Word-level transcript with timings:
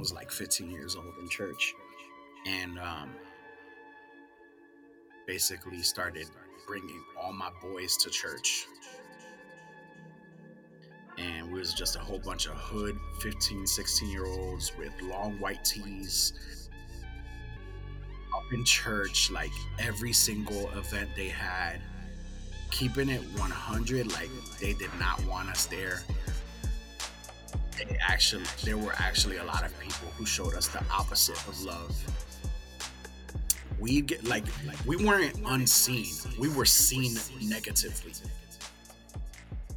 was 0.00 0.12
like 0.12 0.30
15 0.30 0.70
years 0.70 0.96
old 0.96 1.12
in 1.20 1.28
church, 1.28 1.74
and 2.46 2.78
um, 2.78 3.10
basically 5.26 5.82
started 5.82 6.26
bringing 6.66 7.04
all 7.20 7.32
my 7.32 7.50
boys 7.62 7.96
to 7.98 8.10
church. 8.10 8.66
And 11.18 11.52
we 11.52 11.58
was 11.58 11.74
just 11.74 11.96
a 11.96 11.98
whole 11.98 12.18
bunch 12.18 12.46
of 12.46 12.54
hood 12.54 12.96
15, 13.20 13.66
16 13.66 14.08
year 14.08 14.24
olds 14.24 14.72
with 14.78 14.90
long 15.02 15.38
white 15.38 15.62
tees 15.64 16.32
up 18.34 18.44
in 18.52 18.64
church, 18.64 19.30
like 19.30 19.52
every 19.78 20.14
single 20.14 20.70
event 20.70 21.10
they 21.14 21.28
had, 21.28 21.78
keeping 22.70 23.10
it 23.10 23.20
100. 23.20 24.12
Like 24.12 24.30
they 24.60 24.72
did 24.72 24.90
not 24.98 25.22
want 25.26 25.50
us 25.50 25.66
there. 25.66 26.00
Actually, 28.00 28.44
there 28.64 28.76
were 28.76 28.94
actually 28.98 29.38
a 29.38 29.44
lot 29.44 29.64
of 29.64 29.78
people 29.80 30.08
who 30.16 30.26
showed 30.26 30.54
us 30.54 30.68
the 30.68 30.82
opposite 30.92 31.36
of 31.48 31.60
love. 31.62 31.94
We 33.78 34.02
get 34.02 34.24
like 34.24 34.44
we 34.86 34.96
weren't 34.96 35.38
unseen. 35.46 36.12
We 36.38 36.48
were 36.48 36.66
seen 36.66 37.16
negatively. 37.42 38.12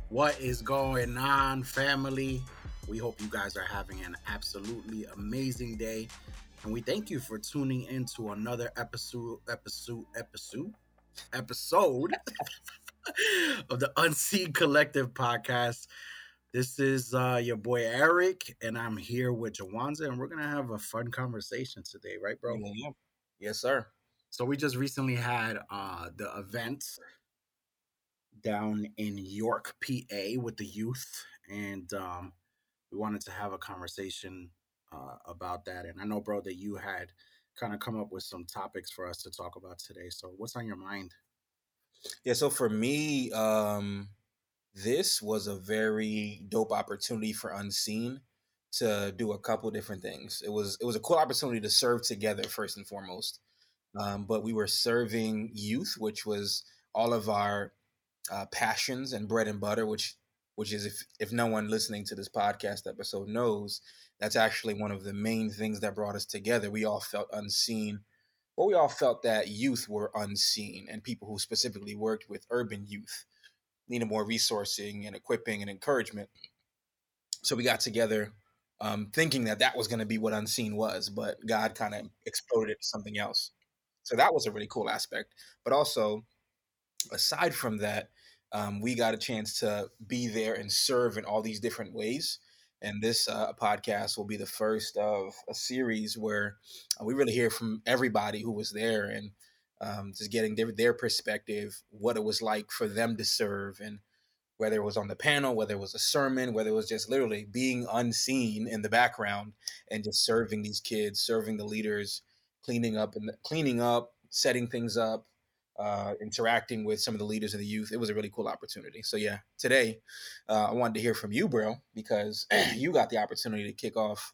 What 0.10 0.40
is 0.40 0.62
going 0.62 1.18
on 1.18 1.64
family? 1.64 2.42
We 2.88 2.98
hope 2.98 3.20
you 3.22 3.30
guys 3.30 3.56
are 3.56 3.64
having 3.64 4.04
an 4.04 4.18
absolutely 4.28 5.06
amazing 5.16 5.78
day. 5.78 6.08
And 6.64 6.74
we 6.74 6.82
thank 6.82 7.10
you 7.10 7.20
for 7.20 7.38
tuning 7.40 7.84
in 7.84 8.06
to 8.16 8.32
another 8.32 8.72
episode 8.78 9.40
episode 9.50 10.06
episode 10.18 10.74
episode 11.34 12.14
of 13.70 13.80
the 13.80 13.92
unseen 13.98 14.54
collective 14.54 15.14
podcast 15.14 15.88
this 16.54 16.78
is 16.78 17.16
uh, 17.16 17.42
your 17.44 17.58
boy 17.58 17.84
Eric, 17.84 18.56
and 18.62 18.78
I'm 18.78 18.96
here 18.96 19.34
with 19.34 19.54
Jawanza, 19.54 20.08
and 20.08 20.20
we're 20.20 20.28
gonna 20.28 20.48
have 20.48 20.70
a 20.70 20.78
fun 20.78 21.10
conversation 21.10 21.82
today, 21.84 22.16
right, 22.24 22.40
bro? 22.40 22.58
Yeah. 22.58 22.92
Yes, 23.40 23.60
sir. 23.60 23.88
So 24.30 24.46
we 24.46 24.56
just 24.56 24.76
recently 24.76 25.16
had 25.16 25.58
uh, 25.72 26.10
the 26.16 26.32
event 26.38 26.86
down 28.44 28.88
in 28.98 29.18
York, 29.18 29.76
PA, 29.84 30.40
with 30.40 30.58
the 30.58 30.66
youth, 30.66 31.26
and 31.50 31.92
um, 31.94 32.34
we 32.92 33.00
wanted 33.00 33.22
to 33.22 33.32
have 33.32 33.52
a 33.52 33.58
conversation 33.58 34.52
uh, 34.92 35.16
about 35.26 35.66
that. 35.66 35.86
And 35.86 36.00
I 36.00 36.06
know, 36.06 36.22
bro, 36.22 36.42
that 36.42 36.56
you 36.56 36.76
had 36.76 37.12
kind 37.60 37.74
of 37.74 37.80
come 37.80 38.00
up 38.00 38.12
with 38.12 38.24
some 38.24 38.46
topics 38.46 38.92
for 38.92 39.08
us 39.08 39.18
to 39.24 39.32
talk 39.32 39.56
about 39.56 39.80
today. 39.80 40.10
So 40.10 40.34
what's 40.38 40.56
on 40.56 40.68
your 40.68 40.76
mind? 40.76 41.14
Yeah. 42.24 42.34
So 42.34 42.50
for 42.50 42.70
me, 42.70 43.32
um, 43.32 44.10
this 44.74 45.22
was 45.22 45.48
a 45.48 45.56
very 45.56 46.42
dope 46.50 46.72
opportunity 46.72 47.34
for 47.34 47.52
Unseen 47.52 48.22
to 48.74 49.14
do 49.16 49.32
a 49.32 49.40
couple 49.40 49.70
different 49.70 50.02
things. 50.02 50.42
It 50.44 50.50
was 50.50 50.78
it 50.82 50.86
was 50.86 50.96
a 50.96 51.00
cool 51.00 51.18
opportunity 51.18 51.62
to 51.62 51.70
serve 51.70 52.04
together 52.04 52.44
first 52.44 52.78
and 52.78 52.88
foremost. 52.88 53.40
Um, 54.00 54.26
but 54.26 54.44
we 54.44 54.54
were 54.54 54.68
serving 54.68 55.52
youth, 55.54 55.96
which 56.00 56.26
was 56.26 56.64
all 56.96 57.14
of 57.14 57.30
our 57.30 57.74
uh, 58.32 58.48
passions 58.52 59.14
and 59.14 59.28
bread 59.28 59.48
and 59.48 59.62
butter, 59.62 59.86
which 59.86 60.16
which 60.56 60.74
is 60.74 60.86
if 60.86 61.04
if 61.20 61.32
no 61.32 61.46
one 61.46 61.70
listening 61.70 62.04
to 62.06 62.16
this 62.16 62.30
podcast 62.30 62.88
episode 62.88 63.28
knows, 63.28 63.82
that's 64.20 64.36
actually 64.36 64.74
one 64.74 64.92
of 64.92 65.04
the 65.04 65.14
main 65.14 65.52
things 65.52 65.82
that 65.82 65.96
brought 65.96 66.16
us 66.16 66.26
together. 66.26 66.72
We 66.72 66.86
all 66.86 67.00
felt 67.00 67.28
unseen, 67.32 68.00
but 68.58 68.66
we 68.66 68.74
all 68.74 68.90
felt 68.90 69.22
that 69.22 69.50
youth 69.50 69.88
were 69.88 70.12
unseen, 70.16 70.88
and 70.90 71.04
people 71.04 71.28
who 71.28 71.38
specifically 71.38 71.96
worked 71.96 72.28
with 72.28 72.48
urban 72.50 72.86
youth 72.88 73.26
needed 73.94 74.10
more 74.10 74.28
resourcing 74.28 75.08
and 75.08 75.16
equipping 75.16 75.62
and 75.62 75.70
encouragement. 75.70 76.30
So 77.44 77.56
we 77.56 77.64
got 77.64 77.80
together, 77.80 78.34
um, 78.82 79.12
thinking 79.14 79.46
that 79.46 79.60
that 79.60 79.78
was 79.78 79.88
going 79.88 80.00
to 80.00 80.06
be 80.06 80.18
what 80.18 80.34
unseen 80.34 80.76
was, 80.76 81.10
but 81.10 81.38
God 81.46 81.76
kind 81.76 81.94
of 81.94 82.10
exploded 82.26 82.72
it 82.72 82.82
to 82.82 82.88
something 82.88 83.18
else. 83.18 83.52
So 84.04 84.16
that 84.16 84.34
was 84.34 84.46
a 84.46 84.52
really 84.52 84.68
cool 84.68 84.90
aspect. 84.90 85.34
But 85.64 85.74
also, 85.74 86.26
aside 87.12 87.54
from 87.54 87.78
that, 87.78 88.10
um, 88.52 88.82
we 88.82 88.96
got 88.96 89.14
a 89.14 89.18
chance 89.18 89.60
to 89.60 89.90
be 90.08 90.28
there 90.28 90.54
and 90.54 90.72
serve 90.72 91.18
in 91.18 91.26
all 91.26 91.42
these 91.42 91.60
different 91.60 91.94
ways. 91.94 92.40
And 92.82 93.02
this 93.02 93.30
uh, 93.30 93.54
podcast 93.54 94.18
will 94.18 94.26
be 94.26 94.38
the 94.38 94.46
first 94.46 94.98
of 94.98 95.34
a 95.50 95.54
series 95.54 96.18
where 96.18 96.58
uh, 97.00 97.06
we 97.06 97.14
really 97.14 97.34
hear 97.34 97.50
from 97.50 97.82
everybody 97.86 98.42
who 98.42 98.52
was 98.52 98.72
there 98.72 99.06
and 99.06 99.32
um, 99.84 100.14
just 100.16 100.32
getting 100.32 100.56
their, 100.56 100.72
their 100.72 100.94
perspective, 100.94 101.82
what 101.90 102.16
it 102.16 102.24
was 102.24 102.42
like 102.42 102.72
for 102.72 102.88
them 102.88 103.18
to 103.18 103.26
serve, 103.26 103.80
and 103.80 104.00
whether 104.58 104.78
it 104.78 104.84
was 104.84 104.98
on 104.98 105.08
the 105.08 105.16
panel, 105.16 105.56
whether 105.56 105.74
it 105.74 105.80
was 105.80 105.94
a 105.94 106.00
sermon, 106.00 106.54
whether 106.54 106.70
it 106.70 106.74
was 106.74 106.88
just 106.88 107.10
literally 107.10 107.46
being 107.52 107.86
unseen 107.92 108.68
in 108.68 108.82
the 108.82 108.90
background 108.90 109.54
and 109.92 110.04
just 110.04 110.24
serving 110.24 110.62
these 110.62 110.80
kids, 110.80 111.20
serving 111.20 111.58
the 111.58 111.66
leaders, 111.66 112.22
cleaning 112.64 112.96
up 112.96 113.16
and 113.16 113.32
cleaning 113.44 113.82
up, 113.82 114.14
setting 114.30 114.68
things 114.68 114.96
up, 114.96 115.28
uh, 115.80 116.14
interacting 116.22 116.86
with 116.86 117.02
some 117.02 117.16
of 117.16 117.20
the 117.20 117.26
leaders 117.26 117.54
of 117.54 117.60
the 117.60 117.66
youth. 117.66 117.92
It 117.92 118.00
was 118.00 118.10
a 118.10 118.14
really 118.14 118.32
cool 118.34 118.48
opportunity. 118.48 119.02
So 119.02 119.18
yeah, 119.18 119.40
today 119.58 120.00
uh, 120.48 120.68
I 120.70 120.74
wanted 120.74 120.94
to 120.96 121.02
hear 121.02 121.16
from 121.16 121.32
you, 121.32 121.50
bro, 121.50 121.76
because 121.94 122.46
you 122.76 122.92
got 122.92 123.10
the 123.10 123.18
opportunity 123.18 123.66
to 123.66 123.74
kick 123.74 123.98
off 123.98 124.34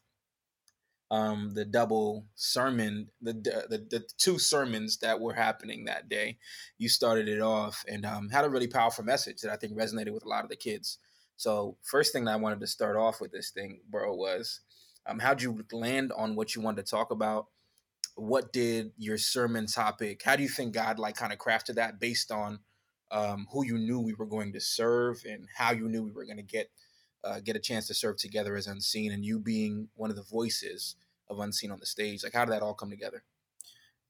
um, 1.10 1.52
the 1.54 1.64
double 1.64 2.26
sermon, 2.36 3.08
the, 3.20 3.32
the 3.32 3.86
the 3.90 4.04
two 4.18 4.38
sermons 4.38 4.98
that 4.98 5.20
were 5.20 5.34
happening 5.34 5.84
that 5.84 6.08
day. 6.08 6.38
You 6.78 6.88
started 6.88 7.28
it 7.28 7.40
off 7.40 7.84
and 7.88 8.06
um, 8.06 8.28
had 8.28 8.44
a 8.44 8.50
really 8.50 8.68
powerful 8.68 9.04
message 9.04 9.40
that 9.40 9.52
I 9.52 9.56
think 9.56 9.76
resonated 9.76 10.12
with 10.12 10.24
a 10.24 10.28
lot 10.28 10.44
of 10.44 10.50
the 10.50 10.56
kids. 10.56 10.98
So 11.36 11.76
first 11.82 12.12
thing 12.12 12.24
that 12.26 12.32
I 12.32 12.36
wanted 12.36 12.60
to 12.60 12.66
start 12.66 12.96
off 12.96 13.20
with 13.20 13.32
this 13.32 13.50
thing, 13.50 13.80
bro, 13.88 14.14
was 14.14 14.60
um, 15.06 15.18
how'd 15.18 15.42
you 15.42 15.64
land 15.72 16.12
on 16.16 16.36
what 16.36 16.54
you 16.54 16.62
wanted 16.62 16.84
to 16.84 16.90
talk 16.90 17.10
about? 17.10 17.46
what 18.16 18.52
did 18.52 18.92
your 18.98 19.16
sermon 19.16 19.66
topic 19.66 20.20
how 20.24 20.36
do 20.36 20.42
you 20.42 20.48
think 20.48 20.74
god 20.74 20.98
like 20.98 21.16
kind 21.16 21.32
of 21.32 21.38
crafted 21.38 21.76
that 21.76 21.98
based 21.98 22.30
on 22.30 22.58
um, 23.12 23.46
who 23.50 23.64
you 23.64 23.76
knew 23.76 23.98
we 23.98 24.14
were 24.14 24.26
going 24.26 24.52
to 24.52 24.60
serve 24.60 25.22
and 25.28 25.48
how 25.56 25.72
you 25.72 25.88
knew 25.88 26.02
we 26.02 26.12
were 26.12 26.24
going 26.24 26.36
to 26.36 26.42
get 26.42 26.70
uh, 27.24 27.40
get 27.40 27.56
a 27.56 27.60
chance 27.60 27.86
to 27.86 27.94
serve 27.94 28.16
together 28.16 28.56
as 28.56 28.66
unseen 28.66 29.12
and 29.12 29.24
you 29.24 29.38
being 29.38 29.88
one 29.94 30.10
of 30.10 30.16
the 30.16 30.22
voices 30.22 30.96
of 31.28 31.38
unseen 31.38 31.70
on 31.70 31.78
the 31.78 31.86
stage 31.86 32.22
like 32.24 32.32
how 32.32 32.44
did 32.44 32.52
that 32.52 32.62
all 32.62 32.74
come 32.74 32.90
together 32.90 33.22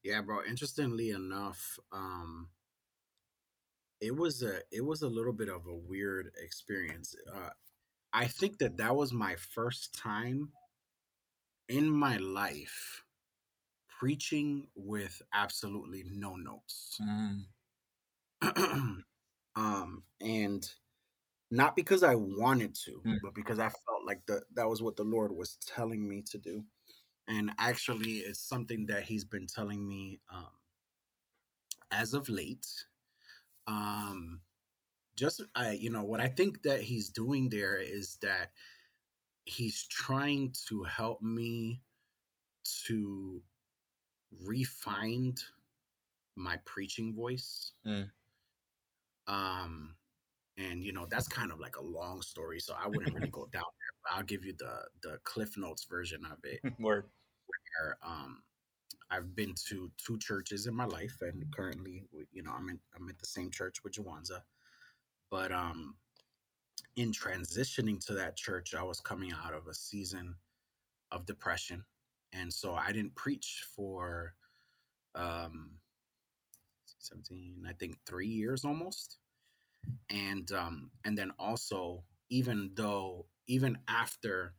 yeah 0.02 0.20
bro 0.20 0.38
interestingly 0.48 1.10
enough 1.10 1.78
um 1.92 2.48
it 4.00 4.16
was 4.16 4.42
a 4.42 4.60
it 4.70 4.84
was 4.84 5.02
a 5.02 5.08
little 5.08 5.32
bit 5.32 5.48
of 5.48 5.66
a 5.66 5.74
weird 5.74 6.30
experience 6.42 7.14
uh 7.32 7.50
i 8.12 8.26
think 8.26 8.58
that 8.58 8.76
that 8.76 8.94
was 8.94 9.12
my 9.12 9.34
first 9.36 9.94
time 9.94 10.50
in 11.68 11.90
my 11.90 12.16
life 12.16 13.04
preaching 14.00 14.66
with 14.74 15.20
absolutely 15.34 16.04
no 16.10 16.34
notes. 16.34 16.98
Mm. 17.02 17.44
um, 19.56 20.02
and 20.22 20.70
not 21.50 21.74
because 21.74 22.02
I 22.02 22.14
wanted 22.14 22.74
to, 22.86 23.00
mm. 23.04 23.18
but 23.22 23.34
because 23.34 23.58
I 23.58 23.68
felt 23.68 24.06
like 24.06 24.20
the, 24.26 24.42
that 24.54 24.68
was 24.68 24.82
what 24.82 24.96
the 24.96 25.04
Lord 25.04 25.32
was 25.32 25.56
telling 25.66 26.08
me 26.08 26.22
to 26.30 26.38
do. 26.38 26.64
And 27.28 27.50
actually, 27.58 28.18
it's 28.18 28.40
something 28.40 28.86
that 28.86 29.02
He's 29.02 29.24
been 29.24 29.46
telling 29.46 29.86
me 29.86 30.20
um, 30.32 30.46
as 31.90 32.14
of 32.14 32.28
late. 32.28 32.66
Um, 33.66 34.40
just 35.16 35.42
I, 35.54 35.72
you 35.72 35.90
know, 35.90 36.04
what 36.04 36.20
I 36.20 36.28
think 36.28 36.62
that 36.62 36.80
He's 36.80 37.08
doing 37.08 37.48
there 37.48 37.78
is 37.78 38.16
that 38.22 38.50
He's 39.44 39.86
trying 39.88 40.54
to 40.68 40.84
help 40.84 41.20
me 41.20 41.82
to 42.86 43.42
refine 44.44 45.34
my 46.36 46.58
preaching 46.64 47.14
voice. 47.14 47.72
Mm. 47.86 48.10
Um, 49.26 49.94
and 50.68 50.84
you 50.84 50.92
know 50.92 51.06
that's 51.10 51.28
kind 51.28 51.50
of 51.52 51.60
like 51.60 51.76
a 51.76 51.82
long 51.82 52.22
story, 52.22 52.60
so 52.60 52.74
I 52.82 52.88
wouldn't 52.88 53.14
really 53.14 53.28
go 53.28 53.48
down 53.52 53.62
there. 53.62 53.94
But 54.04 54.12
I'll 54.16 54.24
give 54.24 54.44
you 54.44 54.54
the 54.58 54.82
the 55.02 55.18
Cliff 55.24 55.56
Notes 55.56 55.84
version 55.84 56.24
of 56.24 56.38
it. 56.44 56.60
Word. 56.80 57.06
Where 57.46 57.96
um, 58.04 58.42
I've 59.10 59.34
been 59.34 59.54
to 59.68 59.90
two 59.96 60.18
churches 60.18 60.66
in 60.66 60.74
my 60.74 60.84
life, 60.84 61.16
and 61.20 61.44
currently, 61.54 62.04
you 62.32 62.42
know, 62.42 62.52
I'm 62.56 62.68
in 62.68 62.78
I'm 62.96 63.08
at 63.08 63.18
the 63.18 63.26
same 63.26 63.50
church 63.50 63.82
with 63.82 63.94
Jawanza. 63.94 64.42
But 65.30 65.52
um, 65.52 65.94
in 66.96 67.12
transitioning 67.12 68.04
to 68.06 68.14
that 68.14 68.36
church, 68.36 68.74
I 68.74 68.82
was 68.82 69.00
coming 69.00 69.32
out 69.44 69.54
of 69.54 69.68
a 69.68 69.74
season 69.74 70.34
of 71.12 71.26
depression 71.26 71.84
and 72.32 72.52
so 72.52 72.74
I 72.74 72.92
didn't 72.92 73.14
preach 73.14 73.64
for 73.74 74.34
um 75.14 75.70
17 76.98 77.64
I 77.68 77.72
think 77.72 77.96
3 78.06 78.26
years 78.26 78.64
almost 78.64 79.18
and 80.10 80.52
um 80.52 80.90
and 81.04 81.16
then 81.16 81.30
also 81.38 82.02
even 82.28 82.70
though 82.74 83.26
even 83.46 83.78
after 83.88 84.54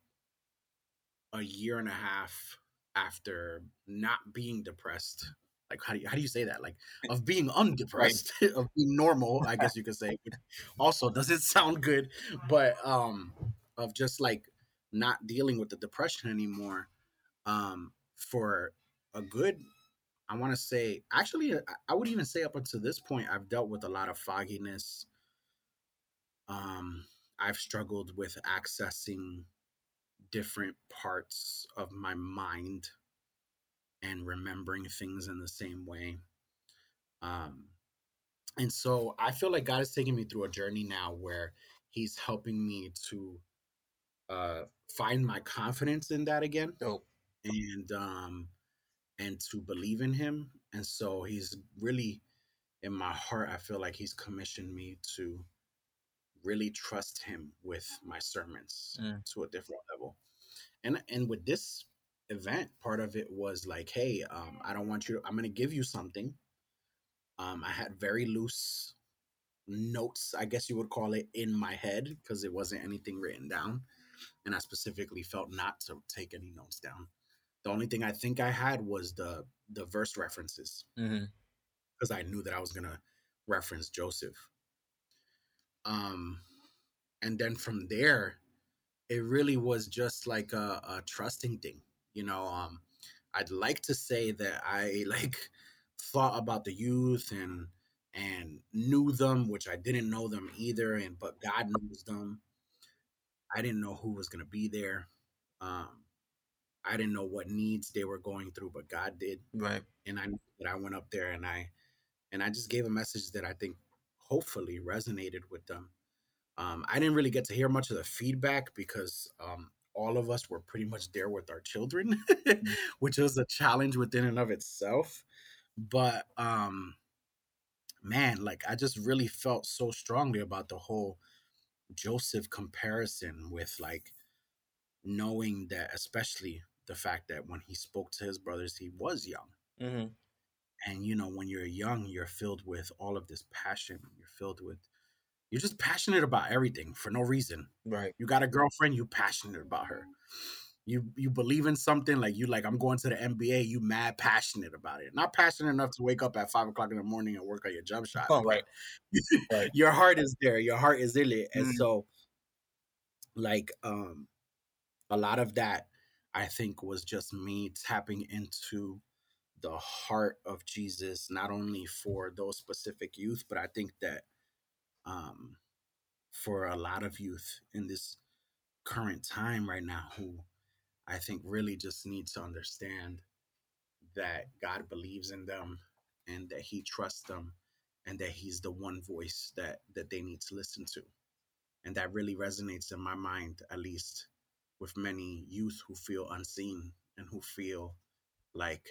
a 1.33 1.41
year 1.41 1.79
and 1.79 1.87
a 1.87 1.91
half 1.91 2.57
after 2.95 3.63
not 3.87 4.19
being 4.33 4.63
depressed 4.63 5.25
like 5.69 5.79
how 5.85 5.93
do 5.93 5.99
you, 5.99 6.07
how 6.07 6.15
do 6.15 6.21
you 6.21 6.27
say 6.27 6.43
that 6.43 6.61
like 6.61 6.75
of 7.09 7.23
being 7.23 7.49
undepressed 7.55 8.31
right. 8.41 8.51
of 8.55 8.67
being 8.75 8.95
normal 8.95 9.43
i 9.47 9.55
guess 9.55 9.75
you 9.75 9.83
could 9.83 9.95
say 9.95 10.17
also 10.77 11.09
does 11.09 11.29
it 11.29 11.41
sound 11.41 11.81
good 11.81 12.09
but 12.49 12.75
um 12.85 13.33
of 13.77 13.93
just 13.93 14.19
like 14.19 14.43
not 14.91 15.25
dealing 15.25 15.57
with 15.57 15.69
the 15.69 15.77
depression 15.77 16.29
anymore 16.29 16.89
um, 17.45 17.91
for 18.17 18.71
a 19.13 19.21
good, 19.21 19.59
I 20.29 20.37
want 20.37 20.53
to 20.53 20.57
say, 20.57 21.03
actually, 21.11 21.55
I 21.87 21.93
would 21.93 22.07
even 22.07 22.25
say 22.25 22.43
up 22.43 22.55
until 22.55 22.79
this 22.79 22.99
point, 22.99 23.27
I've 23.31 23.49
dealt 23.49 23.69
with 23.69 23.83
a 23.83 23.89
lot 23.89 24.09
of 24.09 24.17
fogginess. 24.17 25.05
Um, 26.51 27.05
I've 27.39 27.55
struggled 27.55 28.11
with 28.17 28.37
accessing 28.45 29.43
different 30.31 30.75
parts 30.91 31.65
of 31.77 31.91
my 31.91 32.13
mind 32.13 32.89
and 34.03 34.25
remembering 34.27 34.85
things 34.85 35.27
in 35.27 35.39
the 35.39 35.47
same 35.47 35.85
way. 35.85 36.17
Um, 37.21 37.65
and 38.57 38.71
so 38.71 39.15
I 39.17 39.31
feel 39.31 39.51
like 39.51 39.63
God 39.63 39.81
is 39.81 39.93
taking 39.93 40.15
me 40.15 40.25
through 40.25 40.43
a 40.43 40.49
journey 40.49 40.83
now 40.83 41.13
where 41.13 41.53
He's 41.89 42.17
helping 42.17 42.67
me 42.67 42.91
to 43.09 43.39
uh, 44.29 44.61
find 44.95 45.25
my 45.25 45.39
confidence 45.41 46.11
in 46.11 46.25
that 46.25 46.43
again, 46.43 46.73
Dope. 46.79 47.05
and 47.45 47.89
um, 47.91 48.47
and 49.19 49.39
to 49.51 49.61
believe 49.61 50.01
in 50.01 50.13
Him. 50.13 50.49
And 50.73 50.85
so 50.85 51.23
He's 51.23 51.55
really 51.79 52.21
in 52.83 52.93
my 52.93 53.13
heart. 53.13 53.49
I 53.53 53.57
feel 53.57 53.79
like 53.79 53.95
He's 53.95 54.13
commissioned 54.13 54.73
me 54.73 54.97
to 55.15 55.39
really 56.43 56.69
trust 56.71 57.23
Him 57.23 57.51
with 57.63 57.87
my 58.03 58.19
sermons 58.19 58.97
Mm. 58.99 59.23
to 59.33 59.43
a 59.43 59.49
different 59.49 59.81
level. 59.93 60.17
And 60.83 61.03
and 61.09 61.29
with 61.29 61.45
this 61.45 61.85
event, 62.29 62.69
part 62.79 62.99
of 62.99 63.15
it 63.15 63.27
was 63.29 63.65
like, 63.67 63.89
hey, 63.89 64.23
um, 64.23 64.59
I 64.63 64.73
don't 64.73 64.87
want 64.87 65.07
you. 65.09 65.15
To, 65.19 65.21
I'm 65.27 65.33
going 65.33 65.43
to 65.43 65.49
give 65.49 65.73
you 65.73 65.83
something. 65.83 66.33
Um, 67.39 67.63
I 67.63 67.69
had 67.71 67.99
very 67.99 68.25
loose 68.25 68.95
notes, 69.67 70.33
I 70.37 70.45
guess 70.45 70.69
you 70.69 70.77
would 70.77 70.89
call 70.89 71.13
it, 71.13 71.27
in 71.33 71.53
my 71.53 71.73
head 71.75 72.17
because 72.21 72.43
it 72.43 72.53
wasn't 72.53 72.83
anything 72.83 73.19
written 73.19 73.47
down, 73.47 73.81
and 74.45 74.55
I 74.55 74.59
specifically 74.59 75.23
felt 75.23 75.51
not 75.51 75.79
to 75.81 76.01
take 76.07 76.33
any 76.33 76.51
notes 76.51 76.79
down. 76.79 77.07
The 77.63 77.69
only 77.71 77.85
thing 77.87 78.03
I 78.03 78.11
think 78.11 78.39
I 78.39 78.49
had 78.51 78.81
was 78.85 79.13
the 79.13 79.45
the 79.69 79.85
verse 79.85 80.17
references 80.17 80.85
because 81.99 82.11
I 82.11 82.23
knew 82.23 82.41
that 82.43 82.53
I 82.53 82.59
was 82.59 82.71
gonna 82.71 82.99
reference 83.47 83.89
Joseph. 83.89 84.35
Um, 85.85 86.39
and 87.21 87.37
then 87.39 87.55
from 87.55 87.87
there, 87.89 88.37
it 89.09 89.23
really 89.23 89.57
was 89.57 89.87
just 89.87 90.27
like 90.27 90.53
a, 90.53 90.81
a 90.87 91.03
trusting 91.07 91.59
thing. 91.59 91.81
You 92.13 92.23
know, 92.23 92.45
um, 92.47 92.81
I'd 93.33 93.51
like 93.51 93.81
to 93.83 93.95
say 93.95 94.31
that 94.31 94.63
I 94.65 95.03
like 95.07 95.37
thought 96.01 96.37
about 96.39 96.65
the 96.65 96.73
youth 96.73 97.31
and 97.31 97.67
and 98.13 98.59
knew 98.73 99.11
them, 99.13 99.49
which 99.49 99.69
I 99.69 99.75
didn't 99.77 100.09
know 100.09 100.27
them 100.27 100.51
either, 100.57 100.95
and 100.95 101.17
but 101.19 101.39
God 101.41 101.67
knows 101.69 102.03
them. 102.03 102.41
I 103.55 103.61
didn't 103.61 103.81
know 103.81 103.95
who 103.95 104.11
was 104.13 104.29
gonna 104.29 104.45
be 104.45 104.67
there. 104.67 105.07
Um, 105.59 106.03
I 106.85 106.97
didn't 106.97 107.13
know 107.13 107.25
what 107.25 107.49
needs 107.49 107.91
they 107.91 108.05
were 108.05 108.19
going 108.19 108.51
through, 108.53 108.71
but 108.71 108.89
God 108.89 109.19
did 109.19 109.41
Right. 109.53 109.83
and 110.05 110.19
I 110.19 110.27
knew 110.27 110.39
that 110.59 110.69
I 110.69 110.75
went 110.75 110.95
up 110.95 111.09
there 111.11 111.31
and 111.31 111.45
I 111.45 111.71
and 112.31 112.43
I 112.43 112.49
just 112.49 112.69
gave 112.69 112.85
a 112.85 112.89
message 112.89 113.31
that 113.31 113.45
I 113.45 113.53
think 113.53 113.77
hopefully 114.31 114.79
resonated 114.79 115.41
with 115.51 115.65
them. 115.67 115.89
Um, 116.57 116.85
I 116.89 116.99
didn't 116.99 117.15
really 117.15 117.31
get 117.31 117.45
to 117.45 117.53
hear 117.55 117.69
much 117.69 117.91
of 117.91 117.97
the 117.97 118.03
feedback 118.03 118.75
because 118.75 119.29
um, 119.39 119.71
all 119.95 120.17
of 120.17 120.29
us 120.29 120.49
were 120.49 120.61
pretty 120.61 120.85
much 120.85 121.11
there 121.13 121.29
with 121.29 121.49
our 121.51 121.61
children, 121.61 122.23
which 122.99 123.17
was 123.17 123.37
a 123.37 123.45
challenge 123.45 123.97
within 123.97 124.25
and 124.25 124.39
of 124.39 124.51
itself. 124.51 125.23
But 125.77 126.27
um, 126.37 126.95
man, 128.03 128.43
like 128.43 128.63
I 128.67 128.75
just 128.75 128.97
really 128.97 129.27
felt 129.27 129.65
so 129.65 129.91
strongly 129.91 130.39
about 130.39 130.69
the 130.69 130.77
whole 130.77 131.17
Joseph 131.95 132.49
comparison 132.49 133.51
with 133.51 133.75
like 133.79 134.13
knowing 135.03 135.67
that, 135.69 135.93
especially 135.93 136.63
the 136.87 136.95
fact 136.95 137.29
that 137.29 137.47
when 137.47 137.61
he 137.61 137.75
spoke 137.75 138.11
to 138.13 138.25
his 138.25 138.39
brothers, 138.39 138.77
he 138.77 138.89
was 138.89 139.27
young 139.27 139.49
hmm 139.79 140.13
and 140.85 141.05
you 141.05 141.15
know 141.15 141.29
when 141.29 141.49
you're 141.49 141.65
young 141.65 142.05
you're 142.05 142.27
filled 142.27 142.65
with 142.65 142.91
all 142.99 143.17
of 143.17 143.27
this 143.27 143.45
passion 143.51 143.99
you're 144.17 144.27
filled 144.27 144.61
with 144.61 144.79
you're 145.51 145.61
just 145.61 145.79
passionate 145.79 146.23
about 146.23 146.51
everything 146.51 146.93
for 146.93 147.11
no 147.11 147.21
reason 147.21 147.67
Right. 147.85 148.13
you 148.17 148.25
got 148.25 148.43
a 148.43 148.47
girlfriend 148.47 148.95
you 148.95 149.05
passionate 149.05 149.61
about 149.61 149.87
her 149.87 150.05
you 150.85 151.05
you 151.15 151.29
believe 151.29 151.67
in 151.67 151.75
something 151.75 152.17
like 152.19 152.35
you 152.35 152.47
like 152.47 152.65
i'm 152.65 152.77
going 152.77 152.97
to 152.97 153.09
the 153.09 153.15
nba 153.15 153.65
you 153.67 153.79
mad 153.79 154.17
passionate 154.17 154.73
about 154.73 155.01
it 155.01 155.13
not 155.13 155.33
passionate 155.33 155.69
enough 155.69 155.91
to 155.91 156.03
wake 156.03 156.23
up 156.23 156.35
at 156.37 156.51
five 156.51 156.67
o'clock 156.67 156.91
in 156.91 156.97
the 156.97 157.03
morning 157.03 157.35
and 157.35 157.45
work 157.45 157.65
on 157.65 157.73
your 157.73 157.83
jump 157.83 158.05
shot 158.07 158.25
Oh, 158.29 158.43
right. 158.43 158.63
Right. 159.51 159.69
your 159.73 159.91
heart 159.91 160.17
is 160.19 160.35
there 160.41 160.59
your 160.59 160.77
heart 160.77 160.99
is 160.99 161.15
in 161.15 161.31
it 161.31 161.49
and 161.53 161.65
Mhm. 161.65 161.77
so 161.77 162.05
like 163.35 163.71
um 163.83 164.27
a 165.09 165.17
lot 165.17 165.39
of 165.39 165.55
that 165.55 165.87
i 166.33 166.45
think 166.45 166.83
was 166.83 167.03
just 167.03 167.33
me 167.33 167.71
tapping 167.85 168.25
into 168.29 168.99
the 169.61 169.77
heart 169.77 170.37
of 170.45 170.65
jesus 170.65 171.27
not 171.29 171.51
only 171.51 171.85
for 171.85 172.31
those 172.35 172.57
specific 172.57 173.17
youth 173.17 173.43
but 173.49 173.57
i 173.57 173.67
think 173.67 173.91
that 174.01 174.23
um 175.05 175.55
for 176.31 176.65
a 176.65 176.75
lot 176.75 177.03
of 177.03 177.19
youth 177.19 177.59
in 177.73 177.87
this 177.87 178.17
current 178.85 179.27
time 179.27 179.69
right 179.69 179.83
now 179.83 180.05
who 180.17 180.39
i 181.07 181.17
think 181.17 181.41
really 181.45 181.75
just 181.75 182.05
need 182.05 182.27
to 182.27 182.41
understand 182.41 183.21
that 184.15 184.45
god 184.61 184.89
believes 184.89 185.31
in 185.31 185.45
them 185.45 185.77
and 186.27 186.49
that 186.49 186.61
he 186.61 186.81
trusts 186.81 187.23
them 187.23 187.53
and 188.05 188.17
that 188.19 188.29
he's 188.29 188.61
the 188.61 188.71
one 188.71 189.01
voice 189.01 189.51
that 189.55 189.79
that 189.95 190.09
they 190.09 190.21
need 190.21 190.41
to 190.41 190.55
listen 190.55 190.85
to. 190.93 191.01
And 191.85 191.95
that 191.95 192.13
really 192.13 192.35
resonates 192.35 192.91
in 192.93 192.99
my 192.99 193.15
mind 193.15 193.61
at 193.71 193.79
least 193.79 194.27
with 194.79 194.97
many 194.97 195.45
youth 195.47 195.79
who 195.87 195.95
feel 195.95 196.29
unseen 196.29 196.91
and 197.17 197.27
who 197.29 197.41
feel 197.41 197.95
like 198.53 198.83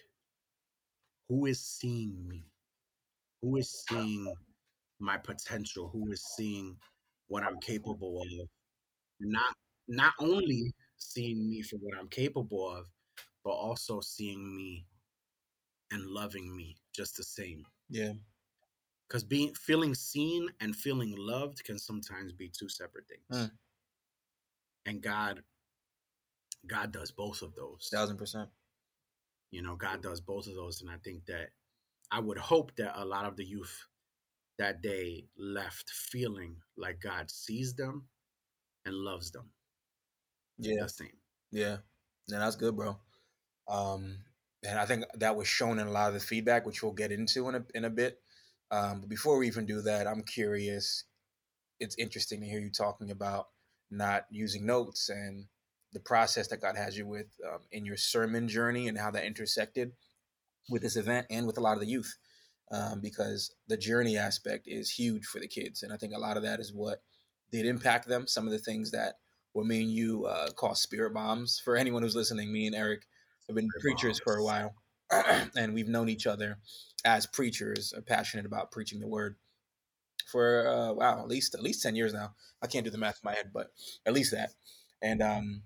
who 1.30 1.46
is 1.46 1.60
seeing 1.60 2.28
me 2.28 2.44
who 3.40 3.56
is 3.56 3.84
seeing 3.88 4.34
my 4.98 5.16
potential 5.16 5.88
who 5.92 6.10
is 6.10 6.22
seeing 6.36 6.76
what 7.28 7.44
i'm 7.44 7.58
capable 7.60 8.20
of 8.20 8.48
not 9.20 9.54
not 9.88 10.12
only 10.18 10.74
seeing 10.98 11.48
me 11.48 11.62
for 11.62 11.76
what 11.76 11.96
i'm 11.98 12.08
capable 12.08 12.68
of 12.76 12.86
but 13.44 13.52
also 13.52 14.00
seeing 14.00 14.56
me 14.56 14.84
and 15.92 16.04
loving 16.06 16.54
me 16.56 16.76
just 16.94 17.16
the 17.16 17.22
same 17.24 17.62
Yeah. 17.88 18.12
because 19.08 19.22
being 19.24 19.54
feeling 19.54 19.94
seen 19.94 20.48
and 20.60 20.74
feeling 20.74 21.14
loved 21.16 21.62
can 21.64 21.78
sometimes 21.78 22.32
be 22.32 22.48
two 22.50 22.68
separate 22.68 23.06
things 23.08 23.24
Mm. 23.48 23.50
and 24.86 25.00
god 25.00 25.42
god 26.66 26.92
does 26.92 27.12
both 27.12 27.40
of 27.42 27.54
those 27.54 27.88
Thousand 27.92 28.16
percent. 28.18 28.50
You 29.50 29.62
know 29.62 29.76
god 29.76 30.02
does 30.02 30.20
both 30.20 30.46
of 30.46 30.54
those 30.54 30.80
and 30.80 30.90
i 30.90 30.98
think 30.98 31.26
that 31.26 31.50
i 32.10 32.20
would 32.20 32.38
hope 32.38 32.74
that 32.76 33.00
a 33.00 33.04
lot 33.04 33.26
of 33.26 33.36
the 33.36 33.44
youth 33.44 33.86
that 34.58 34.82
day 34.82 35.28
left 35.36 35.90
feeling 35.90 36.62
like 36.76 37.00
god 37.00 37.30
sees 37.30 37.74
them 37.74 38.08
and 38.84 38.94
loves 38.94 39.32
them 39.32 39.52
Yeah. 40.58 40.74
the 40.78 40.88
same 40.88 41.20
Yeah. 41.52 41.78
Yeah, 42.28 42.38
that's 42.40 42.56
good, 42.56 42.76
bro. 42.76 42.98
Um, 43.68 44.24
and 44.64 44.78
I 44.78 44.86
think 44.86 45.04
that 45.14 45.36
was 45.36 45.48
shown 45.48 45.78
in 45.78 45.88
a 45.88 45.92
lot 45.92 46.08
of 46.08 46.14
the 46.14 46.20
feedback, 46.20 46.66
which 46.66 46.82
we'll 46.82 46.92
get 46.92 47.12
into 47.12 47.48
in 47.48 47.56
a 47.56 47.66
in 47.74 47.84
a 47.84 47.90
bit. 47.90 48.22
Um, 48.70 49.00
but 49.00 49.10
before 49.10 49.38
we 49.38 49.46
even 49.48 49.66
do 49.66 49.82
that, 49.82 50.06
I'm 50.06 50.22
curious. 50.24 51.04
It's 51.80 51.96
interesting 51.98 52.40
to 52.40 52.46
hear 52.46 52.60
you 52.60 52.70
talking 52.70 53.10
about 53.10 53.50
not 53.90 54.26
using 54.30 54.66
notes 54.66 55.08
and 55.10 55.48
the 55.92 56.00
process 56.00 56.48
that 56.48 56.60
God 56.60 56.76
has 56.76 56.96
you 56.96 57.06
with 57.06 57.26
um, 57.46 57.60
in 57.72 57.84
your 57.84 57.96
sermon 57.96 58.48
journey 58.48 58.88
and 58.88 58.98
how 58.98 59.10
that 59.10 59.24
intersected 59.24 59.92
with 60.68 60.82
this 60.82 60.96
event 60.96 61.26
and 61.30 61.46
with 61.46 61.58
a 61.58 61.60
lot 61.60 61.74
of 61.74 61.80
the 61.80 61.86
youth, 61.86 62.16
um, 62.70 63.00
because 63.00 63.54
the 63.68 63.76
journey 63.76 64.16
aspect 64.16 64.68
is 64.68 64.90
huge 64.90 65.24
for 65.24 65.40
the 65.40 65.48
kids, 65.48 65.82
and 65.82 65.92
I 65.92 65.96
think 65.96 66.14
a 66.14 66.20
lot 66.20 66.36
of 66.36 66.42
that 66.44 66.60
is 66.60 66.72
what 66.72 67.02
did 67.50 67.66
impact 67.66 68.06
them. 68.06 68.26
Some 68.26 68.46
of 68.46 68.52
the 68.52 68.58
things 68.58 68.92
that 68.92 69.14
what 69.52 69.66
me 69.66 69.82
and 69.82 69.90
you 69.90 70.26
uh, 70.26 70.50
call 70.50 70.74
spirit 70.74 71.12
bombs. 71.12 71.60
For 71.64 71.76
anyone 71.76 72.02
who's 72.02 72.14
listening, 72.14 72.52
me 72.52 72.66
and 72.66 72.76
Eric 72.76 73.02
have 73.48 73.56
been 73.56 73.68
Spirit 73.68 73.82
preachers 73.82 74.20
for 74.20 74.36
a 74.36 74.44
while, 74.44 74.74
and 75.56 75.74
we've 75.74 75.88
known 75.88 76.08
each 76.08 76.26
other 76.26 76.58
as 77.04 77.26
preachers, 77.26 77.92
are 77.92 78.02
passionate 78.02 78.46
about 78.46 78.70
preaching 78.70 79.00
the 79.00 79.08
word 79.08 79.36
for 80.30 80.68
uh, 80.68 80.92
wow, 80.92 81.20
at 81.20 81.28
least 81.28 81.54
at 81.54 81.62
least 81.62 81.82
ten 81.82 81.96
years 81.96 82.12
now. 82.12 82.34
I 82.62 82.66
can't 82.66 82.84
do 82.84 82.90
the 82.90 82.98
math 82.98 83.20
in 83.22 83.28
my 83.28 83.34
head, 83.34 83.50
but 83.52 83.72
at 84.06 84.12
least 84.12 84.32
that. 84.32 84.52
And 85.02 85.22
um, 85.22 85.62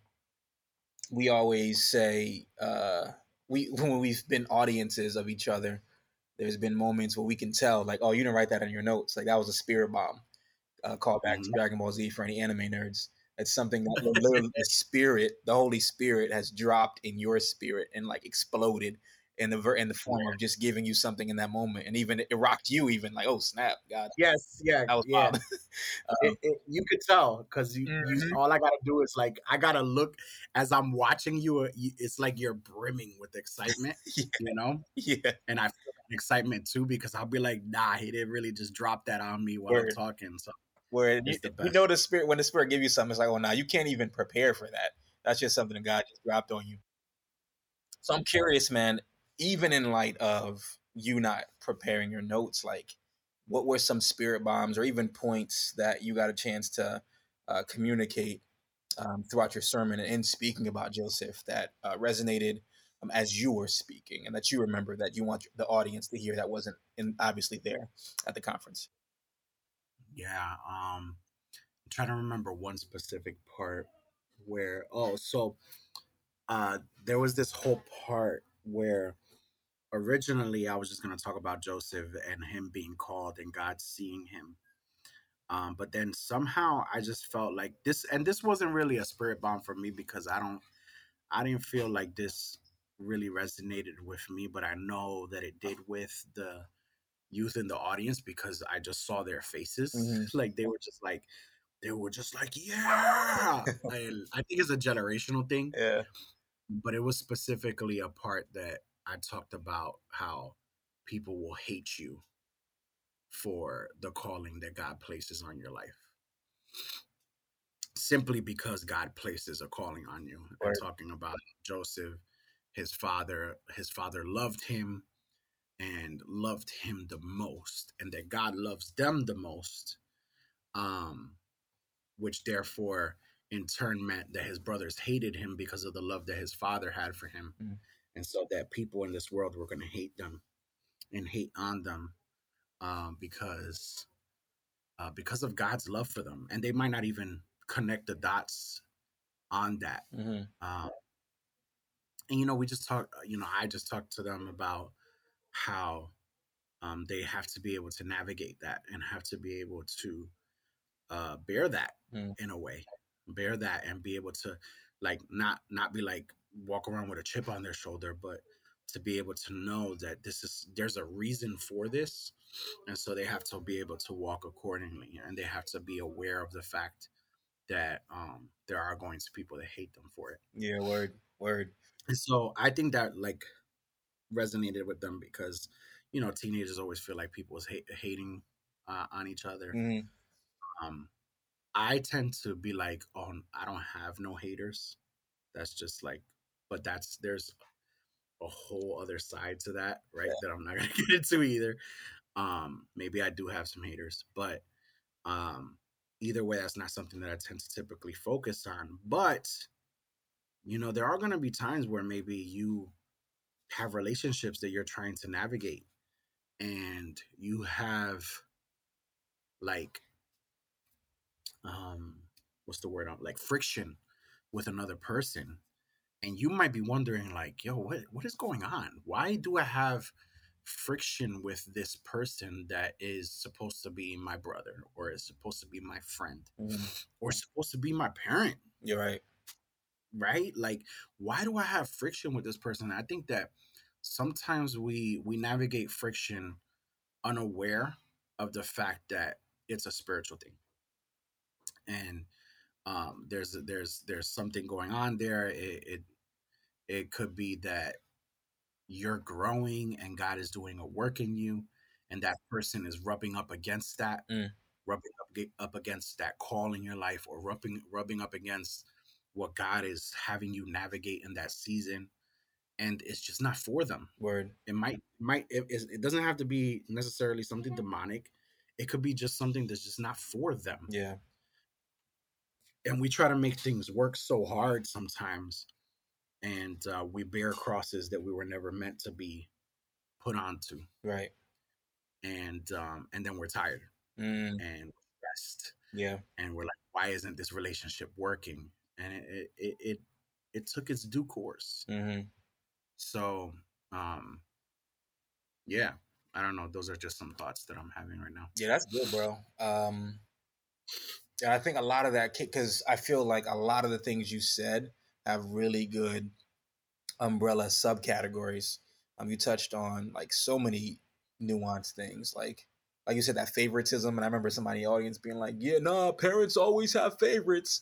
we 1.10 1.28
always 1.28 1.86
say 1.86 2.46
uh, 2.60 3.08
we 3.48 3.66
when 3.72 3.98
we've 4.00 4.26
been 4.28 4.46
audiences 4.50 5.16
of 5.16 5.28
each 5.28 5.48
other, 5.48 5.82
there's 6.38 6.56
been 6.56 6.76
moments 6.76 7.16
where 7.16 7.26
we 7.26 7.36
can 7.36 7.52
tell, 7.52 7.84
like, 7.84 8.00
oh, 8.02 8.12
you 8.12 8.24
didn't 8.24 8.34
write 8.36 8.50
that 8.50 8.62
in 8.62 8.70
your 8.70 8.82
notes. 8.82 9.16
Like 9.16 9.26
that 9.26 9.38
was 9.38 9.48
a 9.48 9.52
spirit 9.52 9.92
bomb. 9.92 10.20
Uh, 10.84 10.96
call 10.96 11.20
back 11.20 11.42
to 11.42 11.50
Mhm. 11.50 11.54
Dragon 11.54 11.78
Ball 11.78 11.92
Z 11.92 12.10
for 12.10 12.24
any 12.24 12.40
anime 12.40 12.58
nerds. 12.70 13.08
It's 13.38 13.54
something 13.54 13.84
that 13.84 13.96
literally 14.02 14.50
the 14.54 14.64
spirit, 14.64 15.34
the 15.46 15.54
Holy 15.54 15.80
Spirit, 15.80 16.32
has 16.32 16.50
dropped 16.50 17.00
in 17.04 17.18
your 17.18 17.40
spirit 17.40 17.88
and 17.94 18.06
like 18.06 18.24
exploded, 18.26 18.98
in 19.38 19.50
the 19.50 19.72
in 19.74 19.88
the 19.88 19.94
form 19.94 20.22
of 20.26 20.38
just 20.38 20.60
giving 20.60 20.84
you 20.84 20.94
something 20.94 21.28
in 21.28 21.36
that 21.36 21.50
moment, 21.50 21.86
and 21.86 21.96
even 21.96 22.20
it 22.20 22.34
rocked 22.34 22.70
you, 22.70 22.88
even 22.90 23.12
like, 23.12 23.26
oh 23.26 23.38
snap, 23.38 23.78
God, 23.90 24.10
Yes, 24.16 24.60
yeah, 24.64 24.84
that 24.86 24.94
was 24.94 25.06
yeah. 25.06 25.30
wild. 25.32 25.38
Um, 26.08 26.16
It, 26.30 26.38
it, 26.42 26.58
you 26.68 26.84
could 26.88 27.00
tell 27.08 27.38
because 27.38 27.76
you, 27.76 27.88
you 28.00 28.20
Mhm. 28.20 28.36
all 28.36 28.52
I 28.52 28.58
gotta 28.58 28.78
do 28.84 29.00
is 29.02 29.14
like 29.16 29.40
I 29.48 29.56
gotta 29.56 29.82
look 29.82 30.16
as 30.54 30.70
I'm 30.72 30.92
watching 30.92 31.38
you. 31.38 31.60
uh, 31.60 31.68
It's 31.74 32.18
like 32.18 32.38
you're 32.38 32.54
brimming 32.54 33.16
with 33.18 33.34
excitement, 33.36 33.96
yeah, 34.16 34.24
you 34.38 34.54
know. 34.54 34.82
yeah, 34.96 35.32
And 35.48 35.58
I 35.58 35.64
feel 35.64 35.92
excitement 36.10 36.66
too 36.70 36.86
because 36.86 37.14
I'll 37.14 37.26
be 37.26 37.38
like, 37.38 37.62
nah, 37.64 37.94
he 37.94 38.10
didn't 38.10 38.30
really 38.30 38.52
just 38.52 38.74
drop 38.74 39.06
that 39.06 39.20
on 39.20 39.44
me 39.44 39.58
while 39.58 39.74
I'm 39.76 39.88
talking. 39.88 40.38
So 40.38 40.52
where 40.90 41.20
you, 41.24 41.38
you 41.58 41.70
know 41.70 41.86
the 41.86 41.96
spirit 41.96 42.26
when 42.28 42.38
the 42.38 42.44
spirit 42.44 42.68
give 42.70 42.82
you 42.82 42.88
something, 42.88 43.10
it's 43.10 43.18
like, 43.18 43.28
oh, 43.28 43.38
now 43.38 43.52
you 43.52 43.64
can't 43.64 43.88
even 43.88 44.10
prepare 44.10 44.54
for 44.54 44.68
that. 44.70 44.92
That's 45.24 45.40
just 45.40 45.54
something 45.54 45.74
that 45.74 45.84
God 45.84 46.04
just 46.08 46.22
dropped 46.24 46.52
on 46.52 46.66
you. 46.66 46.78
So 48.02 48.14
I'm 48.14 48.24
curious, 48.24 48.70
man. 48.70 49.00
Even 49.38 49.72
in 49.72 49.90
light 49.90 50.16
of 50.18 50.62
you 50.94 51.20
not 51.20 51.44
preparing 51.60 52.10
your 52.10 52.22
notes, 52.22 52.64
like 52.64 52.90
what 53.48 53.66
were 53.66 53.78
some 53.78 54.00
spirit 54.00 54.44
bombs 54.44 54.78
or 54.78 54.84
even 54.84 55.08
points 55.08 55.74
that 55.76 56.02
you 56.02 56.14
got 56.14 56.30
a 56.30 56.34
chance 56.34 56.68
to 56.70 57.02
uh, 57.48 57.62
communicate 57.68 58.40
um, 58.98 59.24
throughout 59.24 59.54
your 59.54 59.62
sermon 59.62 60.00
and 60.00 60.08
in 60.08 60.22
speaking 60.22 60.68
about 60.68 60.92
Joseph 60.92 61.42
that 61.46 61.70
uh, 61.82 61.96
resonated 61.96 62.60
um, 63.02 63.10
as 63.12 63.38
you 63.38 63.52
were 63.52 63.68
speaking 63.68 64.22
and 64.24 64.34
that 64.34 64.50
you 64.50 64.60
remember 64.60 64.96
that 64.96 65.16
you 65.16 65.24
want 65.24 65.46
the 65.56 65.66
audience 65.66 66.08
to 66.08 66.18
hear 66.18 66.36
that 66.36 66.48
wasn't 66.48 66.76
in, 66.96 67.14
obviously 67.18 67.60
there 67.64 67.90
at 68.26 68.34
the 68.34 68.40
conference? 68.40 68.88
yeah, 70.14 70.52
um, 70.68 71.16
I'm 71.84 71.90
trying 71.90 72.08
to 72.08 72.14
remember 72.14 72.52
one 72.52 72.76
specific 72.76 73.36
part 73.56 73.86
where 74.46 74.84
oh, 74.92 75.16
so 75.16 75.56
uh, 76.48 76.78
there 77.04 77.18
was 77.18 77.34
this 77.34 77.52
whole 77.52 77.82
part 78.06 78.44
where 78.64 79.16
originally 79.94 80.68
I 80.68 80.76
was 80.76 80.90
just 80.90 81.02
going 81.02 81.16
to 81.16 81.24
talk 81.24 81.38
about 81.38 81.62
Joseph 81.62 82.08
and 82.30 82.44
him 82.44 82.70
being 82.72 82.96
called 82.96 83.38
and 83.38 83.52
God 83.54 83.80
seeing 83.80 84.26
him. 84.26 84.56
Um, 85.50 85.76
but 85.78 85.92
then 85.92 86.12
somehow 86.14 86.84
I 86.92 87.00
just 87.00 87.30
felt 87.32 87.54
like 87.54 87.74
this, 87.84 88.04
and 88.12 88.26
this 88.26 88.42
wasn't 88.42 88.72
really 88.72 88.98
a 88.98 89.04
spirit 89.04 89.40
bomb 89.40 89.62
for 89.62 89.74
me 89.74 89.90
because 89.90 90.28
I 90.28 90.40
don't, 90.40 90.60
I 91.30 91.44
didn't 91.44 91.64
feel 91.64 91.88
like 91.88 92.16
this 92.16 92.58
really 92.98 93.30
resonated 93.30 94.00
with 94.04 94.28
me, 94.30 94.48
but 94.48 94.64
I 94.64 94.74
know 94.76 95.26
that 95.32 95.44
it 95.44 95.60
did 95.60 95.78
with 95.88 96.26
the 96.34 96.66
youth 97.30 97.56
in 97.56 97.68
the 97.68 97.76
audience 97.78 98.20
because 98.20 98.62
I 98.72 98.80
just 98.80 99.06
saw 99.06 99.22
their 99.24 99.42
faces. 99.42 99.94
Mhm. 99.94 100.28
Like 100.34 100.56
they 100.56 100.66
were 100.66 100.78
just 100.82 101.02
like, 101.02 101.24
they 101.82 101.92
were 101.92 102.10
just 102.10 102.34
like, 102.34 102.52
yeah. 102.56 103.64
and 103.84 104.26
I 104.32 104.42
think 104.42 104.60
it's 104.60 104.70
a 104.70 104.76
generational 104.78 105.48
thing 105.48 105.72
Yeah. 105.76 106.04
but 106.70 106.94
it 106.94 107.00
was 107.02 107.18
specifically 107.18 108.00
a 108.00 108.08
part 108.08 108.48
that 108.54 108.80
I 109.06 109.16
talked 109.16 109.54
about 109.54 109.94
how 110.08 110.54
people 111.06 111.38
will 111.38 111.54
hate 111.54 111.98
you 111.98 112.22
for 113.30 113.88
the 114.00 114.10
calling 114.12 114.60
that 114.60 114.74
God 114.74 115.00
places 115.00 115.42
on 115.46 115.58
your 115.58 115.70
life. 115.70 115.96
Simply 117.96 118.40
because 118.40 118.84
God 118.84 119.14
places 119.14 119.60
a 119.60 119.66
calling 119.66 120.06
on 120.10 120.26
you. 120.26 120.40
Right. 120.62 120.68
And 120.68 120.76
talking 120.80 121.10
about 121.10 121.36
Joseph, 121.64 122.14
his 122.72 122.92
father, 122.92 123.56
his 123.76 123.90
father 123.90 124.24
loved 124.24 124.64
him 124.64 125.02
and 125.80 126.20
loved 126.26 126.70
him 126.70 127.06
the 127.08 127.18
most, 127.22 127.92
and 128.00 128.12
that 128.12 128.28
God 128.28 128.54
loves 128.54 128.92
them 128.96 129.24
the 129.24 129.34
most. 129.34 129.98
Um, 130.74 131.32
which 132.18 132.44
therefore 132.44 133.16
in 133.50 133.66
turn 133.66 134.04
meant 134.04 134.32
that 134.32 134.44
his 134.44 134.58
brothers 134.58 134.98
hated 134.98 135.36
him 135.36 135.56
because 135.56 135.84
of 135.84 135.94
the 135.94 136.02
love 136.02 136.26
that 136.26 136.38
his 136.38 136.54
father 136.54 136.90
had 136.90 137.14
for 137.14 137.28
him. 137.28 137.54
Mm. 137.62 137.76
And 138.16 138.26
so 138.26 138.46
that 138.50 138.70
people 138.70 139.04
in 139.04 139.12
this 139.12 139.32
world 139.32 139.56
were 139.56 139.66
going 139.66 139.80
to 139.80 139.86
hate 139.86 140.16
them 140.16 140.42
and 141.12 141.28
hate 141.28 141.52
on 141.56 141.82
them 141.82 142.14
um, 142.80 143.16
because 143.20 144.06
uh, 144.98 145.10
because 145.10 145.42
of 145.42 145.56
God's 145.56 145.88
love 145.88 146.08
for 146.08 146.22
them. 146.22 146.48
And 146.50 146.62
they 146.62 146.72
might 146.72 146.90
not 146.90 147.04
even 147.04 147.42
connect 147.68 148.06
the 148.06 148.14
dots 148.16 148.82
on 149.50 149.78
that. 149.80 150.04
hmm 150.14 150.42
Um, 150.62 150.90
and 152.30 152.40
you 152.40 152.46
know, 152.46 152.54
we 152.54 152.66
just 152.66 152.88
talked. 152.88 153.14
You 153.26 153.38
know, 153.38 153.46
I 153.52 153.66
just 153.66 153.88
talked 153.88 154.12
to 154.14 154.22
them 154.22 154.48
about 154.48 154.92
how 155.52 156.10
um, 156.82 157.04
they 157.08 157.22
have 157.22 157.46
to 157.48 157.60
be 157.60 157.74
able 157.74 157.90
to 157.90 158.04
navigate 158.04 158.60
that 158.60 158.82
and 158.92 159.02
have 159.02 159.22
to 159.24 159.38
be 159.38 159.60
able 159.60 159.84
to 160.02 160.28
uh, 161.10 161.36
bear 161.38 161.68
that 161.68 161.94
Mm. 162.12 162.34
in 162.38 162.50
a 162.50 162.58
way, 162.58 162.84
bear 163.28 163.56
that 163.56 163.84
and 163.86 164.02
be 164.02 164.16
able 164.16 164.32
to 164.32 164.58
like 165.00 165.20
not 165.30 165.60
not 165.70 165.92
be 165.92 166.00
like 166.02 166.32
walk 166.66 166.88
around 166.88 167.08
with 167.08 167.18
a 167.18 167.22
chip 167.22 167.48
on 167.48 167.62
their 167.62 167.72
shoulder, 167.74 168.14
but 168.20 168.40
to 168.88 169.00
be 169.00 169.18
able 169.18 169.34
to 169.34 169.52
know 169.54 169.94
that 169.96 170.22
this 170.22 170.44
is 170.44 170.68
there's 170.76 170.96
a 170.96 171.04
reason 171.04 171.56
for 171.58 171.88
this, 171.88 172.32
and 172.86 172.96
so 172.96 173.14
they 173.14 173.24
have 173.24 173.44
to 173.44 173.60
be 173.60 173.78
able 173.80 173.96
to 173.96 174.12
walk 174.12 174.44
accordingly, 174.44 175.20
and 175.26 175.36
they 175.36 175.42
have 175.42 175.64
to 175.66 175.80
be 175.80 175.98
aware 175.98 176.42
of 176.42 176.52
the 176.52 176.62
fact 176.62 177.08
that 177.68 178.02
um, 178.10 178.48
there 178.68 178.80
are 178.80 178.94
going 178.94 179.18
to 179.18 179.30
people 179.34 179.56
that 179.56 179.66
hate 179.66 179.92
them 179.94 180.10
for 180.14 180.32
it. 180.32 180.40
Yeah. 180.54 180.80
Word. 180.80 181.14
Word. 181.38 181.72
And 182.08 182.16
so 182.16 182.52
I 182.56 182.70
think 182.70 182.92
that 182.92 183.16
like 183.16 183.44
resonated 184.32 184.86
with 184.86 185.00
them 185.00 185.20
because 185.20 185.68
you 186.12 186.20
know 186.20 186.30
teenagers 186.30 186.78
always 186.78 187.00
feel 187.00 187.16
like 187.16 187.32
people 187.32 187.56
is 187.56 187.66
hate, 187.66 187.86
hating 188.00 188.42
uh, 188.88 189.06
on 189.12 189.26
each 189.26 189.44
other. 189.44 189.72
hmm 189.72 190.00
Um, 190.82 191.08
I 191.74 191.98
tend 191.98 192.34
to 192.42 192.54
be 192.54 192.72
like, 192.72 193.04
oh, 193.16 193.32
I 193.54 193.64
don't 193.64 193.82
have 193.82 194.20
no 194.20 194.34
haters. 194.36 194.96
That's 195.54 195.74
just 195.74 196.02
like, 196.04 196.22
but 196.74 196.82
that's 196.82 197.18
there's 197.18 197.54
a 198.42 198.48
whole 198.48 198.98
other 199.00 199.20
side 199.20 199.60
to 199.60 199.70
that, 199.70 200.00
right? 200.12 200.28
That 200.42 200.50
I'm 200.50 200.64
not 200.64 200.76
gonna 200.76 200.88
get 201.08 201.18
into 201.18 201.44
either. 201.44 201.76
Um, 202.34 202.86
maybe 202.96 203.22
I 203.22 203.30
do 203.30 203.46
have 203.46 203.68
some 203.68 203.84
haters, 203.84 204.24
but 204.34 204.64
um, 205.24 205.76
either 206.20 206.42
way, 206.42 206.56
that's 206.56 206.76
not 206.76 206.90
something 206.90 207.20
that 207.20 207.30
I 207.30 207.36
tend 207.36 207.60
to 207.60 207.70
typically 207.72 208.12
focus 208.12 208.66
on. 208.66 208.98
But 209.06 209.48
you 210.64 210.80
know, 210.80 210.90
there 210.90 211.04
are 211.04 211.16
gonna 211.16 211.38
be 211.38 211.52
times 211.52 211.86
where 211.86 212.02
maybe 212.02 212.34
you 212.34 212.88
have 213.70 213.94
relationships 213.94 214.58
that 214.58 214.70
you're 214.70 214.82
trying 214.82 215.14
to 215.22 215.30
navigate, 215.30 215.86
and 216.58 217.22
you 217.38 217.62
have 217.62 218.24
like 219.62 220.00
um 221.64 222.16
what's 222.64 222.80
the 222.80 222.88
word 222.88 223.06
on 223.06 223.16
like 223.20 223.38
friction 223.38 223.96
with 224.50 224.66
another 224.66 224.96
person 224.96 225.58
and 226.24 226.38
you 226.38 226.48
might 226.48 226.72
be 226.72 226.80
wondering 226.80 227.32
like 227.34 227.64
yo 227.64 227.76
what 227.76 228.00
what 228.12 228.24
is 228.24 228.34
going 228.34 228.62
on? 228.64 228.90
Why 229.04 229.36
do 229.36 229.58
i 229.58 229.62
have 229.62 230.10
friction 230.64 231.42
with 231.42 231.66
this 231.74 231.96
person 231.96 232.66
that 232.70 232.94
is 232.98 233.30
supposed 233.30 233.82
to 233.82 233.90
be 233.90 234.16
my 234.16 234.36
brother 234.36 234.84
or 234.94 235.10
is 235.10 235.22
supposed 235.26 235.60
to 235.60 235.66
be 235.66 235.80
my 235.80 236.00
friend 236.00 236.40
Mhm. 236.58 237.04
or 237.20 237.32
supposed 237.32 237.70
to 237.72 237.78
be 237.78 237.92
my 237.92 238.08
parent? 238.10 238.56
You're 238.82 238.98
right. 238.98 239.20
right? 240.16 240.52
Like 240.56 240.82
why 241.18 241.44
do 241.44 241.56
i 241.58 241.62
have 241.62 241.88
friction 241.90 242.34
with 242.34 242.44
this 242.44 242.56
person? 242.56 242.92
I 242.92 243.02
think 243.02 243.26
that 243.28 243.50
sometimes 244.02 244.78
we 244.78 245.20
we 245.24 245.36
navigate 245.36 245.90
friction 245.90 246.56
unaware 247.24 247.96
of 248.38 248.52
the 248.52 248.62
fact 248.62 249.08
that 249.10 249.38
it's 249.68 249.86
a 249.86 249.90
spiritual 249.92 250.38
thing. 250.38 250.54
And 251.88 252.24
um 252.86 253.26
there's 253.28 253.56
there's 253.64 254.02
there's 254.06 254.28
something 254.28 254.66
going 254.66 254.90
on 254.92 255.16
there. 255.18 255.48
It 255.48 255.84
it, 255.86 256.02
it 256.88 257.10
could 257.10 257.34
be 257.34 257.56
that 257.56 257.96
you're 258.86 259.18
growing 259.18 259.98
and 260.00 260.18
god 260.18 260.38
is 260.38 260.50
doing 260.50 260.78
a 260.78 260.86
work 260.86 261.20
in 261.20 261.36
you 261.36 261.64
and 262.10 262.22
that 262.22 262.36
person 262.50 262.86
is 262.86 263.00
rubbing 263.00 263.34
up 263.36 263.50
against 263.50 263.98
that 263.98 264.24
Mm. 264.30 264.52
rubbing 264.86 265.12
up, 265.22 265.38
up 265.58 265.74
against 265.74 266.18
that 266.18 266.38
call 266.38 266.74
in 266.74 266.82
your 266.82 266.96
life 266.96 267.26
or 267.28 267.40
rubbing 267.40 267.82
rubbing 267.92 268.20
up 268.20 268.34
against 268.34 268.86
what 269.34 269.54
god 269.56 269.84
is 269.84 270.12
having 270.26 270.54
you 270.54 270.66
navigate 270.66 271.22
in 271.24 271.34
that 271.34 271.50
season 271.50 272.10
and 272.78 273.02
it's 273.06 273.20
just 273.20 273.42
not 273.42 273.56
for 273.56 273.84
them 273.84 274.08
Word. 274.18 274.52
it 274.66 274.74
might 274.74 275.02
might 275.20 275.46
it, 275.50 275.64
it 275.68 275.82
it 275.90 276.00
doesn't 276.02 276.24
have 276.24 276.36
to 276.38 276.44
be 276.44 276.84
necessarily 276.88 277.42
something 277.42 277.74
demonic 277.74 278.30
it 278.78 278.88
could 278.88 279.02
be 279.02 279.14
just 279.14 279.38
something 279.38 279.66
that's 279.66 279.84
just 279.84 280.00
not 280.00 280.18
for 280.18 280.54
them 280.54 280.88
Yeah. 280.88 281.16
and 282.84 283.00
we 283.00 283.08
try 283.08 283.28
to 283.28 283.36
make 283.36 283.58
things 283.58 283.90
work 283.90 284.16
so 284.16 284.44
hard 284.44 284.86
sometimes 284.86 285.66
and 286.42 286.86
uh, 286.86 287.04
we 287.04 287.22
bear 287.22 287.52
crosses 287.52 288.08
that 288.10 288.20
we 288.22 288.32
were 288.32 288.44
never 288.44 288.70
meant 288.72 288.98
to 289.00 289.10
be 289.12 289.48
put 290.22 290.36
onto 290.36 290.80
Right. 291.02 291.30
and 292.22 292.70
um 292.72 293.08
and 293.12 293.24
then 293.24 293.36
we're 293.38 293.46
tired 293.48 293.82
Mm. 294.18 294.58
and 294.60 294.92
stressed 295.18 295.74
Yeah. 295.92 296.18
and 296.38 296.54
we're 296.54 296.64
like 296.64 296.72
why 296.92 297.08
isn't 297.08 297.36
this 297.36 297.52
relationship 297.52 298.12
working 298.16 298.70
and 298.98 299.12
it 299.12 299.50
it 299.58 299.76
it, 299.80 300.00
it, 300.52 300.66
took 300.66 300.90
its 300.90 301.02
due 301.04 301.24
course 301.24 301.84
hmm 301.88 302.20
so 302.96 303.52
um 303.92 304.40
yeah 305.66 305.92
i 306.34 306.42
don't 306.42 306.56
know 306.56 306.68
those 306.68 306.88
are 306.90 306.96
just 306.96 307.18
some 307.18 307.34
thoughts 307.34 307.64
that 307.64 307.76
i'm 307.78 307.90
having 307.94 308.18
right 308.20 308.32
now 308.34 308.48
Yeah, 308.56 308.68
that's 308.68 308.86
good, 308.86 309.10
bro. 309.10 309.38
Um, 309.58 310.20
and 311.42 311.52
I 311.52 311.58
think 311.58 311.76
a 311.76 311.82
lot 311.82 312.06
of 312.06 312.12
that, 312.12 312.36
because 312.38 312.82
I 312.88 312.96
feel 312.96 313.24
like 313.24 313.46
a 313.46 313.56
lot 313.56 313.84
of 313.84 313.90
the 313.90 313.98
things 313.98 314.30
you 314.30 314.40
said 314.40 314.92
have 315.26 315.44
really 315.46 315.86
good 315.86 316.30
umbrella 317.20 317.66
subcategories 317.66 318.78
Um, 319.18 319.30
you 319.30 319.36
touched 319.36 319.74
on 319.74 320.10
like 320.12 320.32
so 320.32 320.58
many 320.58 320.98
nuanced 321.40 321.92
things, 321.92 322.34
like 322.36 322.66
like 323.06 323.16
you 323.16 323.22
said 323.22 323.36
that 323.36 323.50
favoritism, 323.50 324.16
and 324.16 324.24
I 324.24 324.26
remember 324.26 324.50
somebody 324.50 324.80
in 324.80 324.84
the 324.84 324.90
audience 324.90 325.18
being 325.18 325.36
like, 325.36 325.54
"Yeah, 325.58 325.78
nah, 325.80 326.12
parents 326.12 326.56
always 326.56 326.94
have 326.94 327.18
favorites." 327.18 327.80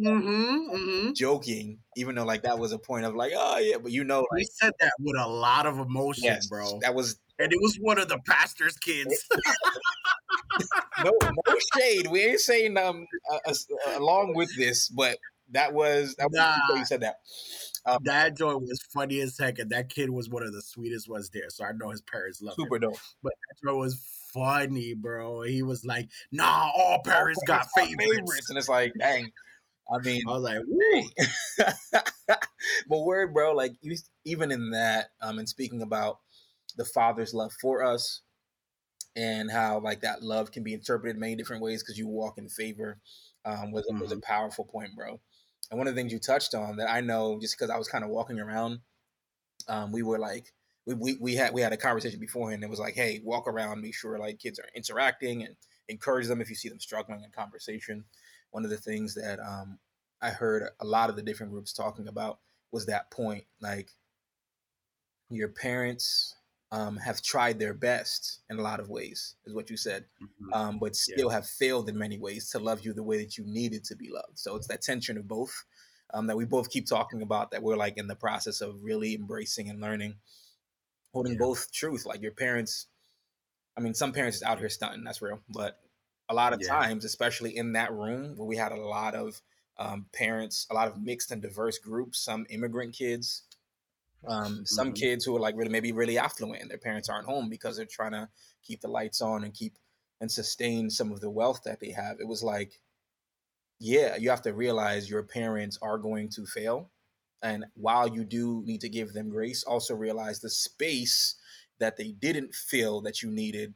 Mm-hmm, 0.00 0.74
mm-hmm. 0.74 1.12
Joking, 1.14 1.78
even 1.96 2.16
though 2.16 2.24
like 2.24 2.42
that 2.42 2.58
was 2.58 2.72
a 2.72 2.78
point 2.78 3.04
of 3.04 3.14
like, 3.14 3.32
oh 3.36 3.58
yeah, 3.58 3.76
but 3.80 3.92
you 3.92 4.02
know, 4.02 4.26
like 4.32 4.40
he 4.40 4.46
said 4.46 4.72
that 4.80 4.92
with 4.98 5.16
a 5.16 5.28
lot 5.28 5.66
of 5.66 5.78
emotion, 5.78 6.24
yes, 6.24 6.48
bro. 6.48 6.80
that 6.82 6.94
was 6.94 7.20
and 7.38 7.52
it 7.52 7.58
was 7.60 7.76
one 7.80 7.98
of 7.98 8.08
the 8.08 8.18
pastor's 8.26 8.76
kids. 8.76 9.24
no, 11.04 11.12
no 11.22 11.56
shade. 11.76 12.08
We 12.08 12.24
ain't 12.24 12.40
saying 12.40 12.76
um 12.76 13.06
uh, 13.32 13.38
uh, 13.48 13.98
along 13.98 14.34
with 14.34 14.54
this, 14.56 14.88
but 14.88 15.18
that 15.54 15.72
was 15.72 16.14
that 16.16 16.30
was 16.30 16.36
Nah. 16.36 16.76
you 16.76 16.84
said 16.84 17.00
that. 17.00 17.16
that 18.04 18.36
joint 18.36 18.62
was 18.62 18.80
funny 18.92 19.20
as 19.20 19.38
heck, 19.38 19.58
and 19.58 19.70
that 19.70 19.88
kid 19.88 20.10
was 20.10 20.28
one 20.28 20.42
of 20.42 20.52
the 20.52 20.62
sweetest 20.62 21.08
ones 21.08 21.30
there. 21.30 21.50
So 21.50 21.64
I 21.64 21.72
know 21.72 21.90
his 21.90 22.02
parents 22.02 22.42
love 22.42 22.58
him. 22.58 22.64
Super 22.64 22.78
dope. 22.78 22.96
But 23.22 23.32
that 23.48 23.66
joint 23.66 23.78
was 23.78 24.00
funny, 24.32 24.94
bro. 24.94 25.42
He 25.42 25.62
was 25.62 25.84
like, 25.84 26.08
"Nah, 26.32 26.70
all 26.74 27.00
parents 27.02 27.40
got 27.46 27.66
favorites." 27.76 28.50
and 28.50 28.58
it's 28.58 28.68
like, 28.68 28.92
dang. 28.98 29.30
I 29.92 29.98
mean, 29.98 30.22
I 30.26 30.32
was 30.32 30.42
like, 30.42 30.58
"Woo." 30.66 31.98
but 32.88 33.00
word, 33.00 33.34
bro, 33.34 33.52
like 33.52 33.74
you, 33.82 33.96
even 34.24 34.50
in 34.50 34.70
that, 34.70 35.10
um, 35.20 35.38
and 35.38 35.48
speaking 35.48 35.82
about 35.82 36.20
the 36.76 36.84
father's 36.84 37.34
love 37.34 37.52
for 37.60 37.84
us, 37.84 38.22
and 39.14 39.50
how 39.50 39.80
like 39.80 40.00
that 40.00 40.22
love 40.22 40.50
can 40.50 40.62
be 40.62 40.74
interpreted 40.74 41.18
many 41.18 41.36
different 41.36 41.62
ways 41.62 41.82
because 41.82 41.98
you 41.98 42.08
walk 42.08 42.38
in 42.38 42.48
favor, 42.48 42.98
um, 43.44 43.72
was 43.72 43.84
was 44.00 44.12
a 44.12 44.20
powerful 44.20 44.64
point, 44.64 44.94
bro. 44.96 45.20
And 45.70 45.78
one 45.78 45.88
of 45.88 45.94
the 45.94 46.00
things 46.00 46.12
you 46.12 46.18
touched 46.18 46.54
on 46.54 46.76
that 46.76 46.90
I 46.90 47.00
know, 47.00 47.38
just 47.40 47.56
because 47.56 47.70
I 47.70 47.78
was 47.78 47.88
kind 47.88 48.04
of 48.04 48.10
walking 48.10 48.38
around, 48.38 48.80
um, 49.68 49.92
we 49.92 50.02
were 50.02 50.18
like, 50.18 50.52
we, 50.86 50.94
we 50.94 51.16
we 51.20 51.34
had 51.34 51.54
we 51.54 51.62
had 51.62 51.72
a 51.72 51.76
conversation 51.76 52.20
beforehand. 52.20 52.62
It 52.62 52.70
was 52.70 52.78
like, 52.78 52.94
hey, 52.94 53.20
walk 53.24 53.48
around, 53.48 53.80
make 53.80 53.94
sure 53.94 54.18
like 54.18 54.38
kids 54.38 54.58
are 54.58 54.68
interacting 54.74 55.42
and 55.42 55.56
encourage 55.88 56.26
them 56.26 56.40
if 56.40 56.50
you 56.50 56.56
see 56.56 56.68
them 56.68 56.80
struggling 56.80 57.22
in 57.24 57.30
conversation. 57.30 58.04
One 58.50 58.64
of 58.64 58.70
the 58.70 58.76
things 58.76 59.14
that 59.14 59.40
um, 59.40 59.78
I 60.20 60.30
heard 60.30 60.68
a 60.80 60.84
lot 60.84 61.10
of 61.10 61.16
the 61.16 61.22
different 61.22 61.52
groups 61.52 61.72
talking 61.72 62.08
about 62.08 62.38
was 62.70 62.86
that 62.86 63.10
point, 63.10 63.44
like 63.60 63.88
your 65.30 65.48
parents 65.48 66.36
um, 66.74 66.94
have 66.98 67.22
tried 67.22 67.58
their 67.58 67.74
best 67.74 68.40
in 68.50 68.58
a 68.58 68.62
lot 68.62 68.80
of 68.80 68.88
ways, 68.90 69.36
is 69.46 69.54
what 69.54 69.70
you 69.70 69.78
said, 69.78 70.06
Mhm. 70.20 70.54
um, 70.58 70.78
but 70.78 70.96
still 70.96 71.30
have 71.30 71.46
failed 71.46 71.88
in 71.88 71.98
many 71.98 72.18
ways 72.18 72.50
to 72.50 72.58
love 72.58 72.84
you 72.84 72.92
the 72.94 73.02
way 73.10 73.18
that 73.22 73.38
you 73.38 73.44
needed 73.46 73.84
to 73.86 73.96
be 73.96 74.10
loved. 74.10 74.38
So 74.38 74.56
it's 74.56 74.68
that 74.68 74.82
tension 74.82 75.16
of 75.18 75.28
both 75.28 75.54
um, 76.14 76.26
that 76.28 76.36
we 76.36 76.46
both 76.46 76.70
keep 76.70 76.86
talking 76.86 77.22
about 77.22 77.50
that 77.52 77.62
we're 77.62 77.76
like 77.86 77.98
in 77.98 78.08
the 78.08 78.16
process 78.16 78.60
of 78.60 78.82
really 78.84 79.14
embracing 79.14 79.70
and 79.70 79.80
learning, 79.80 80.14
holding 81.12 81.36
Yeah. 81.38 81.46
both 81.46 81.72
truth. 81.72 82.06
Like 82.06 82.22
your 82.22 82.32
parents, 82.32 82.88
I 83.76 83.80
mean, 83.80 83.94
some 83.94 84.12
parents 84.12 84.38
is 84.38 84.42
out 84.42 84.58
here 84.58 84.68
stunting, 84.68 85.04
that's 85.04 85.22
real, 85.22 85.40
but 85.48 85.80
a 86.28 86.34
lot 86.34 86.52
of 86.52 86.60
Yeah. 86.60 86.78
times, 86.80 87.04
especially 87.04 87.56
in 87.56 87.72
that 87.72 87.92
room 87.92 88.36
where 88.36 88.46
we 88.48 88.56
had 88.56 88.72
a 88.72 88.76
lot 88.80 89.14
of 89.14 89.42
um, 89.78 90.08
parents, 90.12 90.66
a 90.70 90.74
lot 90.74 90.88
of 90.88 91.02
mixed 91.02 91.30
and 91.32 91.42
diverse 91.42 91.78
groups, 91.78 92.20
some 92.20 92.46
immigrant 92.50 92.94
kids, 92.94 93.44
um, 94.26 94.64
some 94.66 94.92
Mhm. 94.92 94.94
kids 94.94 95.24
who 95.24 95.36
are 95.36 95.40
like 95.40 95.56
really 95.56 95.70
maybe 95.70 95.92
really 95.92 96.18
affluent 96.18 96.62
and 96.62 96.70
their 96.70 96.78
parents 96.78 97.08
aren't 97.08 97.26
home 97.26 97.48
because 97.48 97.76
they're 97.76 97.86
trying 97.86 98.12
to 98.12 98.28
keep 98.62 98.80
the 98.80 98.88
lights 98.88 99.20
on 99.20 99.44
and 99.44 99.54
keep 99.54 99.78
and 100.20 100.30
sustain 100.30 100.90
some 100.90 101.12
of 101.12 101.20
the 101.20 101.30
wealth 101.30 101.62
that 101.64 101.80
they 101.80 101.90
have. 101.90 102.20
It 102.20 102.28
was 102.28 102.42
like, 102.42 102.80
yeah, 103.78 104.16
you 104.16 104.30
have 104.30 104.42
to 104.42 104.52
realize 104.54 105.10
your 105.10 105.22
parents 105.22 105.78
are 105.82 105.98
going 105.98 106.28
to 106.30 106.46
fail. 106.46 106.90
And 107.42 107.66
while 107.74 108.08
you 108.08 108.24
do 108.24 108.62
need 108.64 108.80
to 108.82 108.88
give 108.88 109.12
them 109.12 109.28
grace, 109.28 109.62
also 109.64 109.94
realize 109.94 110.40
the 110.40 110.48
space 110.50 111.36
that 111.78 111.96
they 111.96 112.12
didn't 112.12 112.54
feel 112.54 113.00
that 113.02 113.22
you 113.22 113.30
needed 113.30 113.74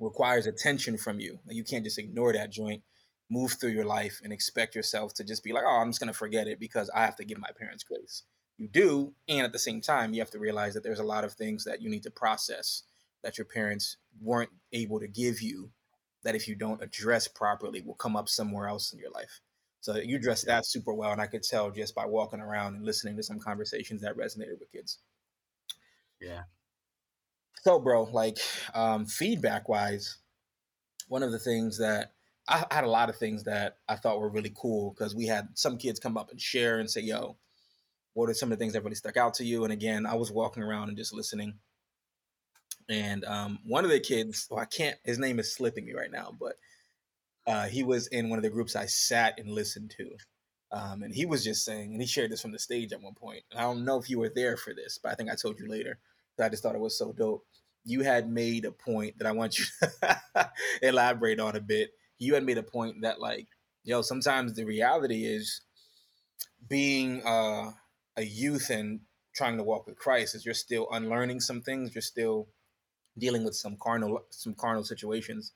requires 0.00 0.46
attention 0.46 0.98
from 0.98 1.20
you. 1.20 1.40
You 1.48 1.64
can't 1.64 1.84
just 1.84 1.98
ignore 1.98 2.32
that 2.34 2.50
joint, 2.50 2.84
move 3.30 3.54
through 3.54 3.70
your 3.70 3.86
life, 3.86 4.20
and 4.24 4.32
expect 4.32 4.74
yourself 4.76 5.14
to 5.14 5.24
just 5.24 5.44
be 5.44 5.52
like, 5.52 5.64
oh, 5.66 5.78
I'm 5.80 5.90
just 5.90 6.00
going 6.00 6.12
to 6.12 6.18
forget 6.18 6.48
it 6.48 6.60
because 6.60 6.90
I 6.90 7.00
have 7.00 7.16
to 7.16 7.24
give 7.24 7.38
my 7.38 7.50
parents 7.58 7.84
grace. 7.84 8.24
You 8.58 8.68
do. 8.68 9.12
And 9.28 9.44
at 9.44 9.52
the 9.52 9.58
same 9.58 9.80
time, 9.80 10.14
you 10.14 10.20
have 10.20 10.30
to 10.30 10.38
realize 10.38 10.74
that 10.74 10.82
there's 10.82 10.98
a 10.98 11.04
lot 11.04 11.24
of 11.24 11.34
things 11.34 11.64
that 11.64 11.82
you 11.82 11.90
need 11.90 12.02
to 12.04 12.10
process 12.10 12.82
that 13.22 13.38
your 13.38 13.44
parents 13.44 13.96
weren't 14.20 14.50
able 14.72 15.00
to 15.00 15.08
give 15.08 15.42
you 15.42 15.70
that 16.22 16.34
if 16.34 16.48
you 16.48 16.54
don't 16.54 16.82
address 16.82 17.28
properly 17.28 17.80
will 17.80 17.94
come 17.94 18.16
up 18.16 18.28
somewhere 18.28 18.66
else 18.68 18.92
in 18.92 18.98
your 18.98 19.10
life. 19.10 19.40
So 19.80 19.96
you 19.96 20.16
addressed 20.16 20.46
that 20.46 20.66
super 20.66 20.92
well. 20.92 21.12
And 21.12 21.20
I 21.20 21.26
could 21.26 21.42
tell 21.42 21.70
just 21.70 21.94
by 21.94 22.06
walking 22.06 22.40
around 22.40 22.74
and 22.74 22.84
listening 22.84 23.16
to 23.16 23.22
some 23.22 23.38
conversations 23.38 24.02
that 24.02 24.16
resonated 24.16 24.58
with 24.58 24.72
kids. 24.72 24.98
Yeah. 26.20 26.42
So, 27.62 27.78
bro, 27.78 28.04
like 28.04 28.38
um, 28.74 29.06
feedback 29.06 29.68
wise, 29.68 30.18
one 31.08 31.22
of 31.22 31.30
the 31.30 31.38
things 31.38 31.78
that 31.78 32.12
I 32.48 32.64
had 32.70 32.84
a 32.84 32.90
lot 32.90 33.08
of 33.08 33.16
things 33.16 33.44
that 33.44 33.78
I 33.88 33.96
thought 33.96 34.20
were 34.20 34.28
really 34.28 34.52
cool 34.56 34.90
because 34.90 35.14
we 35.14 35.26
had 35.26 35.48
some 35.54 35.78
kids 35.78 35.98
come 35.98 36.16
up 36.16 36.30
and 36.30 36.40
share 36.40 36.78
and 36.78 36.88
say, 36.88 37.00
"Yo, 37.00 37.36
what 38.16 38.30
are 38.30 38.34
some 38.34 38.50
of 38.50 38.58
the 38.58 38.62
things 38.62 38.72
that 38.72 38.82
really 38.82 38.96
stuck 38.96 39.16
out 39.16 39.34
to 39.34 39.44
you?" 39.44 39.64
And 39.64 39.72
again, 39.72 40.06
I 40.06 40.14
was 40.14 40.32
walking 40.32 40.62
around 40.62 40.88
and 40.88 40.96
just 40.96 41.12
listening. 41.12 41.54
And 42.88 43.24
um, 43.24 43.58
one 43.64 43.84
of 43.84 43.90
the 43.90 44.00
kids, 44.00 44.46
well, 44.50 44.60
I 44.60 44.64
can't, 44.64 44.96
his 45.04 45.18
name 45.18 45.38
is 45.40 45.52
slipping 45.52 45.84
me 45.84 45.92
right 45.92 46.10
now, 46.10 46.32
but 46.38 46.54
uh, 47.46 47.66
he 47.66 47.82
was 47.82 48.06
in 48.08 48.28
one 48.28 48.38
of 48.38 48.42
the 48.42 48.50
groups 48.50 48.76
I 48.76 48.86
sat 48.86 49.38
and 49.38 49.50
listened 49.50 49.92
to. 49.96 50.10
Um, 50.72 51.02
and 51.02 51.14
he 51.14 51.26
was 51.26 51.44
just 51.44 51.64
saying, 51.64 51.92
and 51.92 52.00
he 52.00 52.06
shared 52.06 52.30
this 52.30 52.42
from 52.42 52.52
the 52.52 52.58
stage 52.58 52.92
at 52.92 53.00
one 53.00 53.14
point. 53.14 53.42
And 53.50 53.60
I 53.60 53.62
don't 53.64 53.84
know 53.84 53.98
if 53.98 54.10
you 54.10 54.18
were 54.18 54.32
there 54.34 54.56
for 54.56 54.74
this, 54.74 54.98
but 55.02 55.12
I 55.12 55.14
think 55.14 55.30
I 55.30 55.34
told 55.34 55.58
you 55.58 55.68
later. 55.68 55.98
I 56.38 56.48
just 56.48 56.62
thought 56.62 56.74
it 56.74 56.80
was 56.80 56.98
so 56.98 57.12
dope. 57.12 57.46
You 57.84 58.02
had 58.02 58.28
made 58.28 58.64
a 58.66 58.72
point 58.72 59.18
that 59.18 59.26
I 59.26 59.32
want 59.32 59.58
you 59.58 59.64
to 60.02 60.50
elaborate 60.82 61.40
on 61.40 61.56
a 61.56 61.60
bit. 61.60 61.90
You 62.18 62.34
had 62.34 62.44
made 62.44 62.58
a 62.58 62.62
point 62.62 62.96
that, 63.02 63.20
like, 63.20 63.46
yo, 63.84 64.02
sometimes 64.02 64.52
the 64.52 64.64
reality 64.64 65.24
is 65.24 65.62
being 66.68 67.22
uh, 67.24 67.70
a 68.16 68.22
youth 68.24 68.70
and 68.70 69.00
trying 69.34 69.56
to 69.58 69.62
walk 69.62 69.86
with 69.86 69.96
Christ 69.98 70.34
is 70.34 70.44
you're 70.44 70.54
still 70.54 70.88
unlearning 70.90 71.40
some 71.40 71.60
things. 71.62 71.94
You're 71.94 72.02
still 72.02 72.48
dealing 73.18 73.44
with 73.44 73.54
some 73.54 73.76
carnal, 73.76 74.24
some 74.30 74.54
carnal 74.54 74.84
situations. 74.84 75.52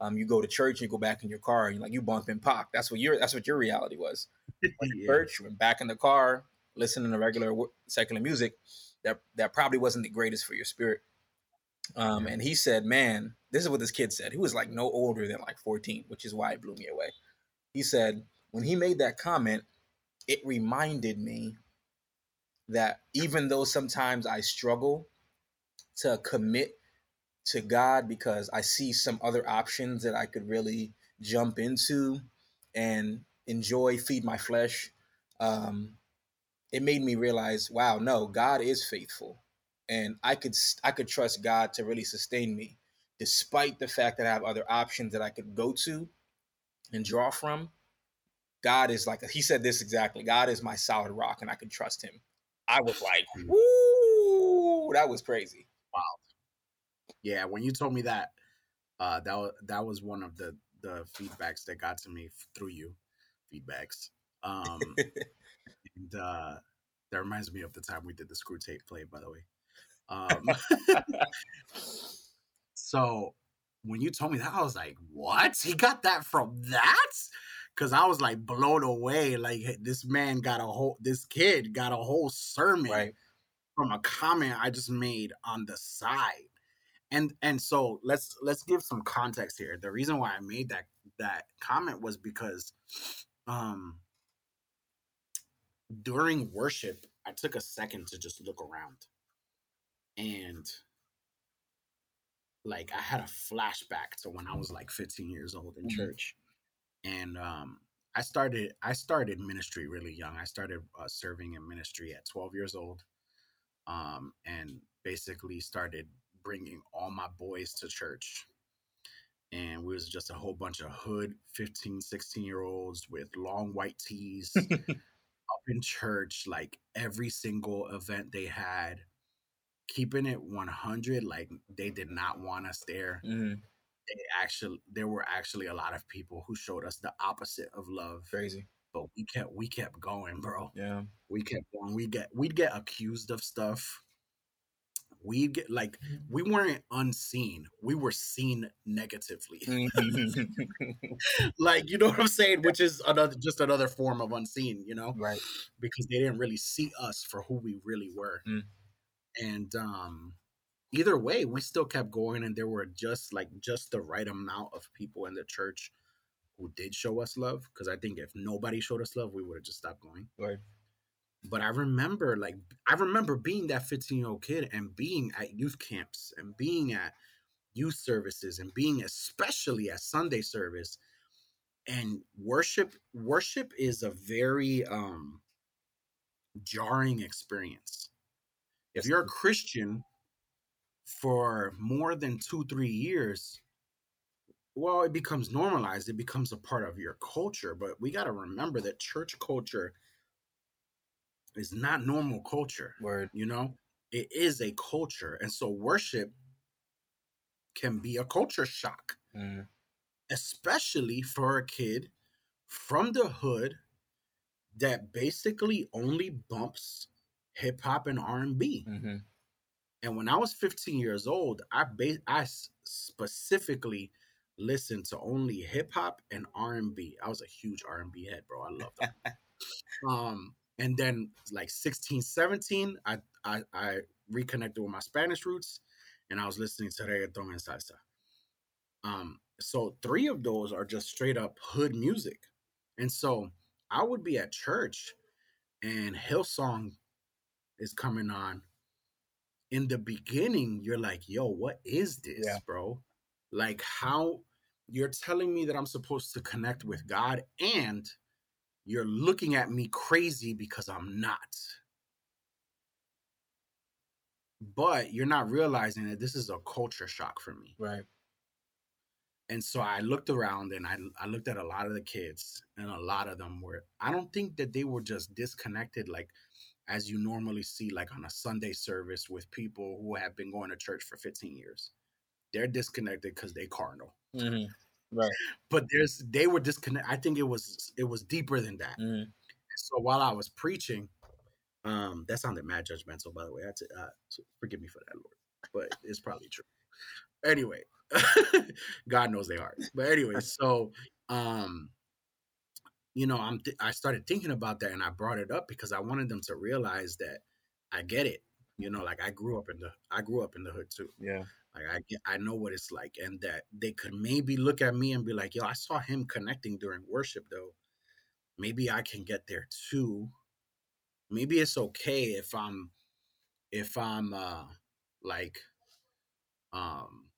Um, 0.00 0.16
you 0.16 0.26
go 0.26 0.40
to 0.40 0.48
church, 0.48 0.76
and 0.76 0.82
you 0.82 0.88
go 0.88 0.98
back 0.98 1.22
in 1.22 1.28
your 1.28 1.38
car, 1.38 1.68
and 1.68 1.78
like 1.80 1.92
you 1.92 2.00
bump 2.02 2.28
and 2.28 2.40
pop. 2.40 2.70
That's 2.72 2.90
what 2.90 3.00
your 3.00 3.18
that's 3.18 3.34
what 3.34 3.46
your 3.46 3.58
reality 3.58 3.96
was. 3.96 4.28
Went 4.62 4.94
Yeah. 4.94 5.06
church, 5.06 5.38
you 5.38 5.44
went 5.44 5.58
back 5.58 5.80
in 5.80 5.88
the 5.88 5.96
car, 5.96 6.44
listening 6.74 7.12
to 7.12 7.18
regular 7.18 7.52
secular 7.86 8.20
music. 8.20 8.54
That 9.04 9.20
that 9.36 9.52
probably 9.52 9.78
wasn't 9.78 10.04
the 10.04 10.10
greatest 10.10 10.44
for 10.46 10.54
your 10.54 10.64
spirit. 10.64 11.00
Um, 11.96 12.26
Yeah. 12.26 12.32
and 12.32 12.42
he 12.42 12.54
said, 12.54 12.84
"Man, 12.84 13.34
this 13.50 13.62
is 13.62 13.68
what 13.68 13.80
this 13.80 13.90
kid 13.90 14.12
said. 14.12 14.32
He 14.32 14.38
was 14.38 14.54
like 14.54 14.70
no 14.70 14.90
older 14.90 15.28
than 15.28 15.40
like 15.40 15.58
14, 15.58 16.04
which 16.08 16.24
is 16.24 16.34
why 16.34 16.52
it 16.52 16.62
blew 16.62 16.74
me 16.76 16.86
away." 16.88 17.10
He 17.74 17.82
said 17.82 18.24
when 18.52 18.64
he 18.64 18.74
made 18.76 18.98
that 18.98 19.18
comment, 19.18 19.64
it 20.26 20.40
reminded 20.44 21.18
me 21.18 21.56
that 22.70 23.00
even 23.14 23.48
though 23.48 23.64
sometimes 23.64 24.26
I 24.26 24.40
struggle 24.40 25.08
to 25.96 26.18
commit 26.18 26.72
to 27.46 27.60
God 27.60 28.08
because 28.08 28.48
I 28.52 28.60
see 28.60 28.92
some 28.92 29.18
other 29.22 29.48
options 29.48 30.02
that 30.02 30.14
I 30.14 30.26
could 30.26 30.48
really 30.48 30.92
jump 31.20 31.58
into 31.58 32.20
and 32.74 33.20
enjoy, 33.46 33.98
feed 33.98 34.24
my 34.24 34.36
flesh. 34.36 34.90
Um, 35.40 35.94
it 36.72 36.82
made 36.82 37.02
me 37.02 37.16
realize, 37.16 37.70
wow, 37.70 37.98
no, 37.98 38.26
God 38.26 38.60
is 38.60 38.84
faithful, 38.84 39.42
and 39.88 40.16
I 40.22 40.36
could 40.36 40.54
I 40.84 40.92
could 40.92 41.08
trust 41.08 41.42
God 41.42 41.72
to 41.74 41.84
really 41.84 42.04
sustain 42.04 42.54
me, 42.54 42.78
despite 43.18 43.78
the 43.80 43.88
fact 43.88 44.18
that 44.18 44.26
I 44.26 44.32
have 44.32 44.44
other 44.44 44.64
options 44.68 45.12
that 45.12 45.22
I 45.22 45.30
could 45.30 45.54
go 45.54 45.74
to 45.84 46.08
and 46.92 47.04
draw 47.04 47.30
from. 47.30 47.70
God 48.62 48.90
is 48.90 49.06
like 49.06 49.28
he 49.30 49.42
said 49.42 49.62
this 49.62 49.82
exactly. 49.82 50.22
God 50.22 50.48
is 50.48 50.62
my 50.62 50.76
solid 50.76 51.10
rock, 51.10 51.38
and 51.40 51.50
I 51.50 51.56
can 51.56 51.68
trust 51.68 52.04
Him. 52.04 52.20
I 52.70 52.80
was 52.80 53.02
like, 53.02 53.26
Mm. 53.36 53.46
woo, 53.48 54.92
that 54.94 55.08
was 55.08 55.22
crazy. 55.22 55.66
Wow. 55.92 56.02
Yeah, 57.22 57.44
when 57.44 57.62
you 57.62 57.72
told 57.72 57.92
me 57.92 58.02
that, 58.02 58.32
uh, 59.00 59.20
that 59.20 59.34
was 59.36 59.52
that 59.66 59.84
was 59.84 60.02
one 60.02 60.22
of 60.22 60.36
the 60.36 60.56
the 60.82 61.04
feedbacks 61.14 61.64
that 61.64 61.80
got 61.80 61.98
to 61.98 62.10
me 62.10 62.30
through 62.54 62.68
you, 62.68 62.94
feedbacks. 63.52 64.10
Um, 64.42 64.80
and 65.96 66.14
uh, 66.14 66.54
that 67.10 67.18
reminds 67.18 67.52
me 67.52 67.62
of 67.62 67.72
the 67.72 67.80
time 67.80 68.04
we 68.04 68.12
did 68.12 68.28
the 68.28 68.34
Screwtape 68.34 68.86
play, 68.86 69.04
by 69.04 69.20
the 69.20 69.30
way. 69.30 69.44
Um, 70.08 70.48
so 72.74 73.34
when 73.84 74.00
you 74.00 74.10
told 74.10 74.32
me 74.32 74.38
that, 74.38 74.54
I 74.54 74.62
was 74.62 74.76
like, 74.76 74.96
"What? 75.12 75.58
He 75.62 75.74
got 75.74 76.02
that 76.04 76.24
from 76.24 76.62
that?" 76.70 77.12
Because 77.80 77.94
I 77.94 78.04
was 78.04 78.20
like 78.20 78.44
blown 78.44 78.84
away. 78.84 79.38
Like 79.38 79.62
this 79.80 80.04
man 80.04 80.40
got 80.40 80.60
a 80.60 80.66
whole, 80.66 80.98
this 81.00 81.24
kid 81.24 81.72
got 81.72 81.92
a 81.92 81.96
whole 81.96 82.28
sermon 82.28 82.90
right. 82.90 83.14
from 83.74 83.90
a 83.90 83.98
comment 84.00 84.54
I 84.62 84.68
just 84.68 84.90
made 84.90 85.32
on 85.46 85.64
the 85.64 85.78
side. 85.78 86.50
And 87.10 87.32
and 87.40 87.60
so 87.60 87.98
let's 88.04 88.36
let's 88.42 88.64
give 88.64 88.82
some 88.82 89.00
context 89.02 89.58
here. 89.58 89.78
The 89.80 89.90
reason 89.90 90.18
why 90.18 90.32
I 90.36 90.40
made 90.40 90.68
that 90.68 90.84
that 91.18 91.44
comment 91.60 92.02
was 92.02 92.18
because 92.18 92.74
um 93.46 93.98
during 96.02 96.52
worship, 96.52 97.06
I 97.26 97.32
took 97.32 97.56
a 97.56 97.62
second 97.62 98.08
to 98.08 98.18
just 98.18 98.46
look 98.46 98.60
around. 98.62 98.96
and 100.18 100.66
like 102.64 102.92
I 102.94 103.00
had 103.00 103.20
a 103.20 103.24
flashback 103.24 104.20
to 104.22 104.30
when 104.30 104.46
I 104.46 104.54
was 104.54 104.70
like 104.70 104.90
15 104.90 105.30
years 105.30 105.54
old 105.54 105.78
in 105.78 105.86
Mhm. 105.86 105.96
church, 105.96 106.36
and 107.04 107.38
um, 107.38 107.78
I 108.14 108.22
started 108.22 108.74
I 108.82 108.92
started 108.92 109.38
ministry 109.40 109.86
really 109.88 110.12
young. 110.12 110.36
I 110.36 110.44
started 110.44 110.80
uh, 111.00 111.08
serving 111.08 111.54
in 111.54 111.68
ministry 111.68 112.14
at 112.14 112.26
12 112.26 112.54
years 112.54 112.74
old, 112.74 113.02
um, 113.86 114.32
and 114.46 114.80
basically 115.04 115.60
started 115.60 116.08
bringing 116.44 116.82
all 116.94 117.10
my 117.10 117.28
boys 117.38 117.74
to 117.76 117.88
church. 117.88 118.46
And 119.52 119.82
we 119.84 119.94
was 119.94 120.08
just 120.08 120.30
a 120.30 120.34
whole 120.34 120.54
bunch 120.54 120.80
of 120.80 120.90
hood 120.92 121.34
15, 121.54 122.00
16 122.00 122.44
year 122.44 122.62
olds 122.62 123.08
with 123.08 123.28
long 123.36 123.72
white 123.74 123.98
tees 123.98 124.62
up 124.70 125.62
in 125.68 125.80
church, 125.82 126.44
like 126.46 126.78
every 126.94 127.30
single 127.30 127.88
event 127.88 128.32
they 128.32 128.46
had, 128.46 129.00
keeping 129.88 130.26
it 130.26 130.42
100. 130.42 131.24
Like 131.24 131.50
they 131.76 131.90
did 131.90 132.10
not 132.10 132.40
want 132.40 132.66
us 132.66 132.84
there. 132.88 133.24
hmm 133.24 133.54
They 134.16 134.22
actually, 134.42 134.80
there 134.92 135.08
were 135.08 135.24
actually 135.28 135.66
a 135.66 135.74
lot 135.74 135.94
of 135.94 136.06
people 136.08 136.44
who 136.46 136.54
showed 136.56 136.84
us 136.84 136.96
the 136.96 137.12
opposite 137.24 137.68
of 137.74 137.84
love. 137.88 138.24
Crazy. 138.30 138.66
But 138.92 139.04
we 139.16 139.24
kept, 139.24 139.52
we 139.54 139.68
kept 139.68 140.00
going, 140.00 140.40
bro. 140.40 140.72
Yeah. 140.74 141.02
We 141.28 141.42
kept 141.42 141.64
going. 141.72 141.94
We 141.94 142.08
get, 142.08 142.28
we'd 142.34 142.56
get 142.56 142.76
accused 142.76 143.30
of 143.30 143.40
stuff. 143.40 144.02
We 145.22 145.48
get 145.48 145.68
like 145.68 145.98
we 146.30 146.42
weren't 146.42 146.82
unseen. 146.90 147.66
We 147.82 147.94
were 147.94 148.10
seen 148.10 148.70
negatively. 148.86 149.60
Like 151.58 151.90
you 151.90 151.98
know 151.98 152.08
what 152.08 152.20
I'm 152.20 152.26
saying, 152.26 152.62
which 152.62 152.80
is 152.80 153.02
another 153.06 153.34
just 153.38 153.60
another 153.60 153.86
form 153.86 154.22
of 154.22 154.32
unseen. 154.32 154.82
You 154.86 154.94
know. 154.94 155.14
right. 155.18 155.38
because 155.78 156.06
they 156.06 156.18
didn't 156.18 156.38
really 156.38 156.56
see 156.56 156.90
us 156.98 157.22
for 157.28 157.42
who 157.42 157.60
we 157.62 157.76
really 157.84 158.10
were. 158.16 158.40
Mm. 158.48 158.62
And 159.42 159.74
um 159.74 160.32
either 160.92 161.16
way, 161.18 161.44
we 161.44 161.60
still 161.60 161.84
kept 161.84 162.10
going 162.10 162.44
and 162.44 162.56
there 162.56 162.68
were 162.68 162.86
just 162.86 163.32
like 163.32 163.48
just 163.60 163.90
the 163.90 164.00
right 164.00 164.28
amount 164.28 164.70
of 164.74 164.92
people 164.94 165.26
in 165.26 165.34
the 165.34 165.44
church 165.44 165.92
who 166.58 166.70
did 166.76 166.94
show 166.94 167.20
us 167.20 167.36
love 167.36 167.62
because 167.72 167.88
I 167.88 167.96
think 167.96 168.18
if 168.18 168.30
nobody 168.34 168.80
showed 168.80 169.00
us 169.00 169.16
love, 169.16 169.32
we 169.32 169.42
would 169.42 169.58
have 169.58 169.64
just 169.64 169.78
stopped 169.78 170.00
going. 170.00 170.28
Right. 170.38 170.58
But 171.44 171.62
I 171.62 171.68
remember 171.68 172.36
like 172.36 172.56
I 172.88 172.94
remember 172.94 173.36
being 173.36 173.68
that 173.68 173.82
15-year-old 173.82 174.42
kid 174.42 174.68
and 174.72 174.94
being 174.94 175.32
at 175.38 175.54
youth 175.54 175.78
camps 175.78 176.32
and 176.36 176.56
being 176.56 176.92
at 176.92 177.14
youth 177.74 177.94
services 177.94 178.58
and 178.58 178.74
being 178.74 179.02
especially 179.04 179.90
at 179.90 180.00
Sunday 180.00 180.42
service 180.42 180.98
and 181.88 182.20
worship 182.38 182.94
worship 183.14 183.72
is 183.78 184.02
a 184.02 184.10
very 184.10 184.84
um 184.86 185.40
jarring 186.62 187.20
experience. 187.20 188.10
If 188.94 189.06
you're 189.06 189.22
a. 189.22 189.26
Christian 189.26 190.04
for 191.10 191.74
more 191.78 192.14
than 192.14 192.38
2-3 192.38 192.88
years, 192.90 193.60
well, 194.74 195.02
it 195.02 195.12
becomes 195.12 195.50
normalized. 195.50 196.08
It 196.08 196.16
becomes 196.16 196.52
a 196.52 196.56
part 196.56 196.88
of 196.88 196.98
your 196.98 197.14
culture, 197.14 197.74
but 197.74 198.00
we 198.00 198.10
got 198.10 198.24
to 198.24 198.32
remember 198.32 198.80
that 198.82 198.98
church 198.98 199.38
culture 199.38 199.94
is 201.56 201.72
not 201.72 202.04
normal 202.06 202.40
culture 202.42 202.94
Word. 203.00 203.30
you 203.32 203.46
know 203.46 203.76
it 204.12 204.30
is 204.32 204.60
a 204.60 204.72
culture 204.72 205.34
and 205.40 205.52
so 205.52 205.68
worship 205.68 206.32
can 207.74 207.98
be 207.98 208.16
a 208.16 208.24
culture 208.24 208.64
shock 208.66 209.18
Mm. 209.34 209.68
especially 210.30 211.20
for 211.22 211.58
a 211.58 211.66
kid 211.66 212.10
from 212.66 213.12
the 213.12 213.28
hood 213.28 213.76
that 214.76 215.12
basically 215.12 215.88
only 215.92 216.30
bumps 216.30 217.08
hip 217.54 217.80
hop 217.82 218.06
and 218.06 218.18
R&B 218.18 218.86
hmm 218.86 219.22
and 220.02 220.16
when 220.16 220.28
I 220.28 220.36
was 220.36 220.52
15 220.52 220.98
years 220.98 221.26
old 221.26 221.62
I 221.72 221.84
ba- 221.84 222.18
I 222.26 222.46
specifically 222.84 224.10
listened 224.58 225.06
to 225.06 225.18
only 225.20 225.60
hip 225.60 225.92
hop 225.92 226.20
and 226.30 226.46
R&B 226.54 227.16
I 227.24 227.28
was 227.28 227.42
a 227.42 227.46
huge 227.46 227.82
R&B 227.88 228.26
head 228.26 228.42
bro. 228.48 228.62
I 228.62 228.70
love 228.70 228.92
them 229.00 229.10
um 230.08 230.54
and 230.78 230.96
then 230.96 231.30
like 231.52 231.70
16 231.70 232.22
17 232.22 232.96
I, 233.06 233.18
I 233.44 233.62
i 233.74 233.96
reconnected 234.30 234.82
with 234.82 234.92
my 234.92 235.00
spanish 235.00 235.44
roots 235.44 235.80
and 236.30 236.40
i 236.40 236.46
was 236.46 236.58
listening 236.58 236.90
to 236.96 237.02
reggaeton 237.04 237.50
and 237.50 237.58
salsa. 237.60 237.92
Um 239.04 239.38
so 239.60 239.96
three 240.02 240.28
of 240.28 240.42
those 240.42 240.72
are 240.72 240.84
just 240.84 241.08
straight 241.08 241.36
up 241.36 241.58
hood 241.62 241.94
music. 241.94 242.38
And 242.98 243.10
so 243.10 243.50
i 243.90 244.02
would 244.02 244.24
be 244.24 244.38
at 244.38 244.52
church 244.52 245.12
and 245.82 246.14
hillsong 246.16 246.92
is 247.78 247.92
coming 247.92 248.30
on 248.30 248.62
in 249.70 249.88
the 249.88 249.98
beginning 249.98 250.80
you're 250.82 250.98
like 250.98 251.28
yo 251.28 251.46
what 251.46 251.80
is 251.84 252.18
this 252.18 252.44
Yeah. 252.44 252.58
bro 252.66 253.00
like 253.52 253.82
how 253.82 254.40
you're 254.88 255.08
telling 255.08 255.54
me 255.54 255.64
that 255.66 255.76
i'm 255.76 255.86
supposed 255.86 256.32
to 256.34 256.40
connect 256.40 256.84
with 256.84 257.06
god 257.06 257.44
and 257.60 258.10
you're 258.84 259.04
looking 259.04 259.54
at 259.54 259.70
me 259.70 259.88
crazy 259.92 260.52
because 260.52 260.88
I'm 260.88 261.20
not. 261.20 261.38
But 264.74 265.12
you're 265.12 265.26
not 265.26 265.48
realizing 265.48 266.08
that 266.10 266.20
this 266.20 266.34
is 266.34 266.50
a 266.50 266.58
culture 266.66 267.06
shock 267.06 267.40
for 267.40 267.54
me. 267.54 267.74
Right. 267.78 268.02
And 269.48 269.62
so 269.62 269.80
I 269.80 270.00
looked 270.00 270.30
around 270.30 270.72
and 270.72 270.86
I, 270.86 270.96
I 271.20 271.26
looked 271.26 271.48
at 271.48 271.56
a 271.56 271.64
lot 271.64 271.86
of 271.86 271.94
the 271.94 272.00
kids, 272.00 272.62
and 272.76 272.88
a 272.88 273.00
lot 273.00 273.28
of 273.28 273.38
them 273.38 273.60
were, 273.60 273.84
I 274.00 274.12
don't 274.12 274.32
think 274.32 274.56
that 274.56 274.72
they 274.72 274.84
were 274.84 275.00
just 275.00 275.34
disconnected 275.34 276.08
like 276.08 276.30
as 276.90 277.08
you 277.08 277.18
normally 277.18 277.62
see, 277.62 277.90
like 277.90 278.14
on 278.14 278.24
a 278.24 278.30
Sunday 278.30 278.72
service 278.72 279.30
with 279.30 279.50
people 279.50 279.98
who 280.02 280.16
have 280.16 280.36
been 280.36 280.50
going 280.50 280.70
to 280.70 280.76
church 280.76 281.04
for 281.04 281.16
15 281.16 281.56
years. 281.56 281.92
They're 282.52 282.66
disconnected 282.66 283.34
because 283.34 283.54
they 283.54 283.66
carnal. 283.66 284.14
hmm 284.36 284.64
Right. 285.12 285.32
But 285.70 285.86
there's 285.90 286.22
they 286.30 286.46
were 286.46 286.60
disconnected. 286.60 287.10
I 287.12 287.16
think 287.16 287.38
it 287.38 287.42
was 287.44 287.92
it 287.96 288.04
was 288.04 288.22
deeper 288.22 288.60
than 288.60 288.76
that. 288.78 288.96
hmm 288.98 289.22
so 289.76 289.98
while 289.98 290.20
I 290.20 290.32
was 290.32 290.48
preaching, 290.50 291.08
um, 291.84 292.26
that 292.28 292.38
sounded 292.38 292.64
mad 292.64 292.86
judgmental, 292.86 293.32
by 293.32 293.44
the 293.44 293.52
way. 293.52 293.62
That's 293.64 293.82
uh, 293.82 294.08
so 294.28 294.42
forgive 294.58 294.80
me 294.80 294.88
for 294.88 295.00
that, 295.06 295.14
Lord, 295.16 295.36
but 295.72 295.98
it's 296.04 296.20
probably 296.20 296.48
true. 296.48 296.64
Anyway, 297.44 297.82
God 299.08 299.32
knows 299.32 299.48
they 299.48 299.56
are. 299.56 299.74
But 299.94 300.08
anyway, 300.08 300.40
so 300.40 300.92
um, 301.28 301.88
you 303.14 303.26
know, 303.26 303.38
I'm 303.38 303.60
th- 303.60 303.76
I 303.80 303.90
started 303.92 304.26
thinking 304.26 304.50
about 304.50 304.80
that, 304.80 304.92
and 304.92 305.02
I 305.02 305.10
brought 305.10 305.38
it 305.38 305.50
up 305.50 305.66
because 305.68 305.92
I 305.92 306.00
wanted 306.00 306.28
them 306.28 306.40
to 306.42 306.56
realize 306.56 307.16
that 307.18 307.40
I 307.92 308.02
get 308.02 308.26
it. 308.26 308.42
You 308.78 308.90
know, 308.90 309.02
like 309.02 309.22
I 309.22 309.30
grew 309.30 309.58
up 309.58 309.68
in 309.70 309.78
the 309.80 309.90
I 310.10 310.22
grew 310.22 310.42
up 310.42 310.54
in 310.56 310.64
the 310.64 310.72
hood 310.72 310.88
too. 310.94 311.10
Yeah. 311.18 311.44
Like 311.74 311.84
I 311.90 312.00
get, 312.08 312.20
I 312.26 312.38
know 312.38 312.54
what 312.54 312.72
it's 312.72 312.90
like, 312.92 313.14
and 313.22 313.40
that 313.42 313.64
they 313.72 313.92
could 313.92 314.14
maybe 314.14 314.56
look 314.56 314.80
at 314.82 314.94
me 314.94 315.12
and 315.12 315.24
be 315.24 315.32
like, 315.34 315.54
"Yo, 315.54 315.64
I 315.64 315.74
saw 315.74 315.98
him 316.00 316.26
connecting 316.26 316.78
during 316.78 317.04
worship, 317.08 317.46
though. 317.50 317.74
Maybe 318.58 318.90
I 318.90 319.02
can 319.02 319.24
get 319.24 319.46
there 319.48 319.68
too. 319.90 320.30
Maybe 321.30 321.60
it's 321.60 321.78
okay 321.78 322.24
if 322.34 322.54
I'm, 322.54 322.90
if 323.72 323.98
I'm, 323.98 324.34
uh, 324.34 324.66
like, 325.22 325.60
um, 326.72 327.30